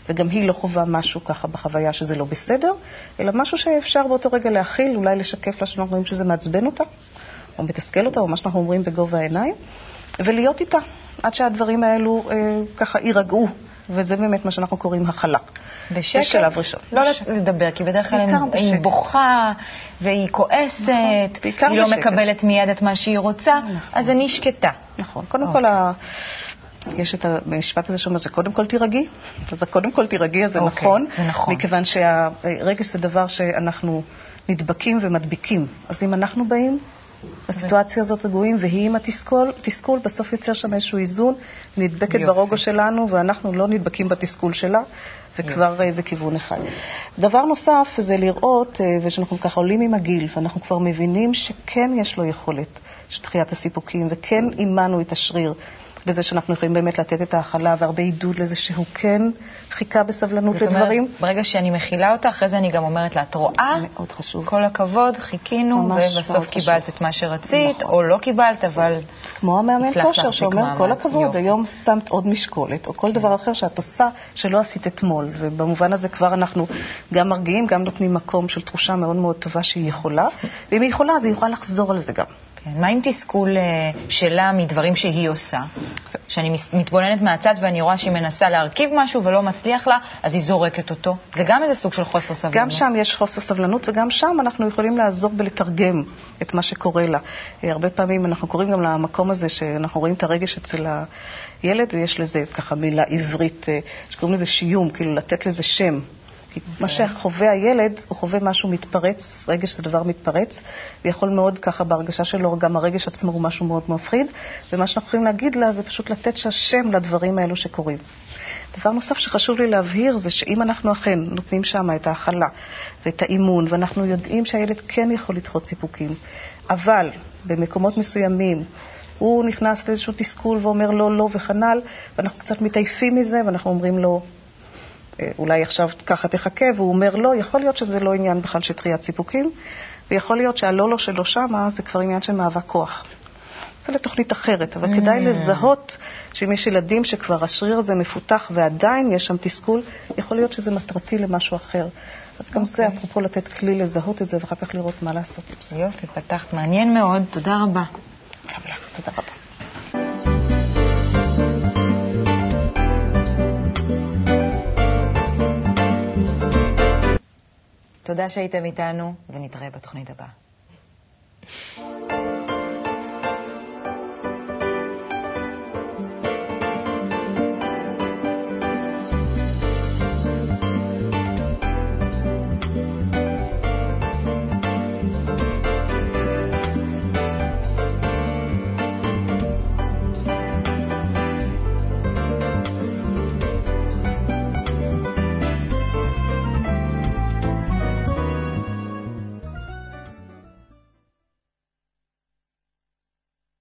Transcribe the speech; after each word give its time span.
וגם 0.10 0.30
היא 0.30 0.48
לא 0.48 0.54
חווה 0.54 0.86
משהו 0.86 1.24
ככה 1.24 1.48
בחוויה 1.48 1.94
שזה 1.94 2.16
לא 2.16 2.26
בסדר, 2.26 2.74
אלא 3.20 3.32
משהו 3.36 3.58
שאפשר 3.58 4.08
באותו 4.08 4.30
רגע 4.34 4.50
להכיל, 4.50 4.96
אולי 4.96 5.16
לשקף 5.16 5.62
לה 5.62 5.68
שאנחנו 5.68 5.92
רואים 5.92 6.06
שזה 6.06 6.24
מעצבן 6.24 6.66
אותה, 6.66 6.84
או 7.58 7.64
מתסכל 7.64 8.06
אותה, 8.06 8.20
או 8.20 8.28
מה 8.28 8.38
שאנחנו 8.38 8.60
אומרים 8.60 8.84
בגובה 8.84 9.20
העיניים, 9.20 9.56
ולהיות 10.20 10.62
איתה, 10.62 10.78
עד 11.24 11.34
שהדברים 11.34 11.84
האלו 11.84 12.24
אה, 12.32 12.60
ככה 12.78 13.00
יירגעו, 13.00 13.48
וזה 13.90 14.16
באמת 14.16 14.46
מה 14.46 14.52
שאנחנו 14.52 14.78
קוראים 14.78 15.06
הכלה. 15.06 15.40
בשקט? 15.92 16.22
זה 16.22 16.30
שלב 16.30 16.58
ראשון. 16.58 16.80
לא 16.92 17.10
בשקט. 17.10 17.30
לדבר, 17.30 17.72
כי 17.72 17.84
בדרך 17.84 18.10
כלל 18.10 18.20
היא. 18.54 18.76
בוכה, 18.82 19.52
והיא 20.02 20.28
כועסת, 20.32 21.40
בעיקר 21.44 21.68
היא 21.68 21.78
לא 21.78 21.84
בשקט. 21.84 21.98
מקבלת 22.00 22.44
מיד 22.44 22.70
את 22.70 22.82
מה 22.82 22.96
שהיא 22.96 23.20
רוצה, 23.20 23.54
אז 23.94 24.10
אני 24.10 24.30
שקטה. 24.30 24.70
נכון. 24.98 25.26
קודם 25.28 25.52
כל, 25.52 25.66
ה... 25.66 25.92
יש 26.98 27.16
את 27.16 27.26
המשפט 27.26 27.90
הזה 27.90 27.98
שאומר 27.98 28.20
שקודם 28.20 28.52
כל 28.52 28.66
תירגעי, 28.66 29.08
אז 29.52 29.64
קודם 29.70 29.92
כל 29.92 30.08
תירגעי, 30.08 30.46
אז 30.46 30.52
זה 30.52 30.60
אוקיי, 30.60 30.88
נכון. 30.88 31.06
זה 31.18 31.24
נכון. 31.24 31.54
מכיוון 31.54 31.86
שהרגש 31.86 32.86
זה 32.86 33.00
דבר 33.00 33.28
שאנחנו 33.28 34.04
נדבקים 34.50 34.98
ומדביקים. 35.02 35.68
אז 35.90 36.04
אם 36.04 36.14
אנחנו 36.14 36.48
באים 36.48 36.80
לסיטואציה 37.50 38.04
הזאת 38.04 38.26
רגועים, 38.26 38.56
והיא 38.60 38.86
עם 38.86 38.96
התסכול, 38.96 39.52
תסכול 39.62 40.00
בסוף 40.04 40.34
יוצר 40.34 40.54
שם 40.54 40.74
איזשהו 40.74 40.98
איזון, 40.98 41.36
נדבקת 41.78 42.14
יופי. 42.14 42.26
ברוגו 42.26 42.58
שלנו, 42.58 43.10
ואנחנו 43.10 43.54
לא 43.54 43.68
נדבקים 43.68 44.10
בתסכול 44.10 44.54
שלה. 44.54 44.80
וכבר 45.40 45.82
אה, 45.82 45.92
זה 45.92 46.04
כיוון 46.04 46.36
אחד. 46.36 46.58
דבר 47.20 47.46
נוסף 47.46 47.88
זה 47.98 48.18
לראות, 48.18 48.82
אה, 48.82 48.86
ושאנחנו 49.02 49.40
ככה 49.40 49.60
עולים 49.60 49.82
עם 49.82 49.94
הגיל, 49.94 50.28
ואנחנו 50.36 50.62
כבר 50.62 50.78
מבינים 50.78 51.34
שכן 51.34 51.92
יש 52.02 52.18
לו 52.18 52.26
יכולת 52.26 52.80
של 53.10 53.24
דחיית 53.24 53.52
הסיפוקים, 53.52 54.08
וכן 54.10 54.44
אימנו 54.60 55.02
את 55.02 55.12
השריר 55.12 55.54
בזה 56.06 56.24
שאנחנו 56.24 56.54
יכולים 56.54 56.74
באמת 56.74 57.00
לתת 57.00 57.22
את 57.22 57.34
ההכלה 57.34 57.76
והרבה 57.80 58.04
עידוד 58.04 58.40
לזה 58.40 58.56
שהוא 58.56 58.86
כן 58.94 59.22
חיכה 59.72 60.04
בסבלנות 60.04 60.54
זאת 60.54 60.62
לדברים. 60.62 61.04
אומרת, 61.04 61.20
ברגע 61.22 61.44
שאני 61.44 61.70
מכילה 61.70 62.12
אותה, 62.12 62.30
אחרי 62.30 62.48
זה 62.48 62.58
אני 62.58 62.72
גם 62.72 62.84
אומרת 62.84 63.16
לה, 63.16 63.22
את 63.22 63.36
רואה? 63.36 63.76
מאוד 63.94 64.12
חשוב. 64.12 64.46
כל 64.46 64.64
הכבוד, 64.64 65.18
חיכינו, 65.18 65.90
ובסוף 65.90 66.50
קיבלת 66.50 66.84
חשוב. 66.84 66.96
את 66.96 67.02
מה 67.02 67.12
שרצית, 67.12 67.78
נכון. 67.80 67.96
או 67.96 68.04
לא 68.04 68.18
קיבלת, 68.18 68.64
אבל... 68.64 68.94
כמו 69.40 69.60
המאמן 69.60 70.04
כושר 70.04 70.32
שאומר. 70.32 70.78
כל 70.78 70.92
הכבוד, 70.92 71.22
יופי. 71.22 71.38
היום 71.38 71.66
שמת 71.66 72.10
עוד 72.10 72.28
משקולת, 72.28 72.88
או 72.88 72.94
כל 72.94 73.12
דבר 73.12 73.36
אחר 73.36 73.54
שאת 73.54 73.78
עושה 73.78 74.08
שלא 74.36 74.60
עשית 74.60 74.88
אתמול. 74.88 75.30
ובמובן 75.38 75.94
הזה 75.94 76.10
כבר 76.10 76.34
אנחנו 76.34 76.68
גם 77.14 77.30
מרגיעים, 77.30 77.68
גם 77.68 77.84
נותנים 77.84 78.14
מקום 78.14 78.48
של 78.48 78.62
תחושה 78.62 78.96
מאוד 78.96 79.16
מאוד 79.16 79.36
טובה 79.36 79.64
שהיא 79.64 79.90
יכולה, 79.90 80.28
ואם 80.72 80.82
היא 80.82 80.90
יכולה, 80.90 81.14
אז 81.14 81.24
היא 81.24 81.34
יכולה 81.34 81.52
לחזור 81.52 81.92
על 81.92 82.00
זה 82.00 82.14
גם. 82.14 82.26
כן. 82.64 82.82
מה 82.82 82.88
עם 82.88 83.00
תסכול 83.04 83.58
אה, 83.58 83.64
שלה 84.10 84.52
מדברים 84.52 84.96
שהיא 84.96 85.30
עושה? 85.30 85.60
שאני 86.28 86.56
מתבוננת 86.74 87.22
מהצד 87.22 87.54
ואני 87.62 87.82
רואה 87.82 87.98
שהיא 87.98 88.12
מנסה 88.12 88.50
להרכיב 88.50 88.90
משהו 88.96 89.24
ולא 89.24 89.42
מצליח 89.42 89.88
לה, 89.88 89.98
אז 90.24 90.34
היא 90.34 90.42
זורקת 90.42 90.90
אותו. 90.90 91.16
זה 91.36 91.44
גם 91.48 91.64
איזה 91.64 91.76
סוג 91.76 91.94
של 91.94 92.04
חוסר 92.04 92.34
סבלנות. 92.34 92.56
גם 92.58 92.70
שם 92.70 92.94
יש 92.98 93.16
חוסר 93.16 93.42
סבלנות, 93.42 93.90
וגם 93.90 94.10
שם 94.10 94.38
אנחנו 94.40 94.68
יכולים 94.68 94.98
לעזור 94.98 95.32
בלתרגם 95.32 96.04
את 96.42 96.54
מה 96.54 96.62
שקורה 96.62 97.08
לה. 97.08 97.20
אה, 97.64 97.72
הרבה 97.72 97.90
פעמים 97.90 98.26
אנחנו 98.26 98.48
קוראים 98.48 98.72
גם 98.72 98.82
למקום 98.82 99.32
הזה 99.32 99.50
שאנחנו 99.50 100.00
רואים 100.00 100.14
את 100.14 100.24
הרגש 100.24 100.58
אצל 100.58 100.86
הילד, 101.64 101.94
ויש 101.94 102.20
לזה 102.20 102.44
ככה 102.54 102.76
מילה 102.76 103.04
עברית, 103.10 103.66
אה, 103.70 103.80
שקוראים 104.10 104.34
לזה 104.34 104.46
שיום, 104.46 104.90
כאילו 104.90 105.14
לתת 105.14 105.46
לזה 105.46 105.64
שם. 105.64 106.00
כי 106.54 106.60
מה 106.80 106.88
שחווה 106.88 107.52
הילד, 107.52 108.00
הוא 108.08 108.18
חווה 108.18 108.40
משהו 108.40 108.70
מתפרץ, 108.70 109.46
רגש 109.48 109.78
זה 109.78 109.84
דבר 109.84 110.04
מתפרץ, 110.04 110.62
ויכול 111.06 111.30
מאוד 111.30 111.60
ככה 111.60 111.84
בהרגשה 111.84 112.24
שלו, 112.24 112.58
גם 112.60 112.76
הרגש 112.76 113.08
עצמו 113.08 113.32
הוא 113.32 113.42
משהו 113.42 113.66
מאוד 113.66 113.84
מפחיד, 113.88 114.28
ומה 114.74 114.88
שאנחנו 114.88 115.08
יכולים 115.08 115.26
להגיד 115.26 115.56
לה 115.56 115.72
זה 115.72 115.84
פשוט 115.84 116.10
לתת 116.10 116.38
שם 116.38 116.92
לדברים 116.92 117.38
האלו 117.40 117.56
שקורים. 117.56 117.98
דבר 118.80 118.92
נוסף 118.92 119.18
שחשוב 119.18 119.58
לי 119.58 119.68
להבהיר 119.68 120.18
זה 120.18 120.30
שאם 120.30 120.62
אנחנו 120.62 120.92
אכן 120.92 121.20
נותנים 121.20 121.64
שם 121.64 121.88
את 121.96 122.08
ההכלה 122.08 122.48
ואת 123.06 123.22
האימון, 123.22 123.66
ואנחנו 123.70 124.06
יודעים 124.06 124.46
שהילד 124.46 124.82
כן 124.88 125.10
יכול 125.12 125.36
לדחות 125.36 125.66
סיפוקים, 125.66 126.10
אבל 126.70 127.10
במקומות 127.46 127.98
מסוימים 127.98 128.64
הוא 129.20 129.46
נכנס 129.46 129.88
לאיזשהו 129.88 130.14
תסכול 130.18 130.58
ואומר 130.62 130.92
לא, 130.92 131.18
לא 131.18 131.30
וכנ"ל, 131.32 131.82
ואנחנו 132.18 132.40
קצת 132.40 132.62
מתעייפים 132.62 133.16
מזה, 133.16 133.42
ואנחנו 133.46 133.72
אומרים 133.72 134.00
לו, 134.00 134.22
"אה, 134.24 134.39
אולי 135.38 135.64
עכשיו 135.64 135.90
ככה 136.06 136.28
תחכה, 136.28 136.66
והוא 136.76 136.90
אומר 136.90 137.16
לא, 137.16 137.36
יכול 137.36 137.60
להיות 137.60 137.78
שזה 137.78 138.00
לא 138.00 138.14
עניין 138.14 138.42
בכלל 138.42 138.62
של 138.62 138.74
דחיית 138.74 139.02
סיפוקים, 139.02 139.52
ויכול 140.12 140.38
להיות 140.38 140.58
שהלא 140.58 140.90
לא 140.90 140.98
שלו 140.98 141.26
שמה 141.26 141.70
זה 141.70 141.84
כבר 141.84 142.00
עניין 142.00 142.22
של 142.22 142.34
מאבק 142.34 142.66
כוח. 142.66 143.06
זה 143.86 143.92
לתוכנית 143.92 144.32
אחרת, 144.32 144.78
אבל 144.78 144.94
כדאי 144.94 145.20
לזהות 145.20 145.98
שאם 146.34 146.52
יש 146.52 146.68
ילדים 146.68 147.04
שכבר 147.04 147.44
השריר 147.44 147.78
הזה 147.78 147.96
מפותח 147.96 148.52
ועדיין 148.54 149.12
יש 149.12 149.26
שם 149.26 149.38
תסכול, 149.38 149.82
יכול 150.18 150.38
להיות 150.38 150.54
שזה 150.54 150.72
מטרתי 150.72 151.18
למשהו 151.18 151.56
אחר. 151.56 151.88
אז 152.40 152.52
גם 152.52 152.66
זה, 152.66 152.88
אפרופו 152.88 153.22
לתת 153.22 153.48
כלי 153.48 153.76
לזהות 153.76 154.22
את 154.22 154.30
זה 154.30 154.38
ואחר 154.42 154.56
כך 154.56 154.76
לראות 154.76 155.04
מה 155.04 155.14
לעשות 155.14 155.46
עם 155.50 155.56
זה. 155.62 155.76
יופי, 155.76 156.08
פתחת 156.08 156.54
מעניין 156.54 156.94
מאוד, 156.94 157.24
תודה 157.32 157.58
רבה. 157.64 157.84
תודה 158.96 159.12
רבה. 159.18 159.39
תודה 168.10 168.30
שהייתם 168.30 168.66
איתנו, 168.66 169.14
ונתראה 169.30 169.70
בתוכנית 169.70 170.10
הבאה. 170.10 170.28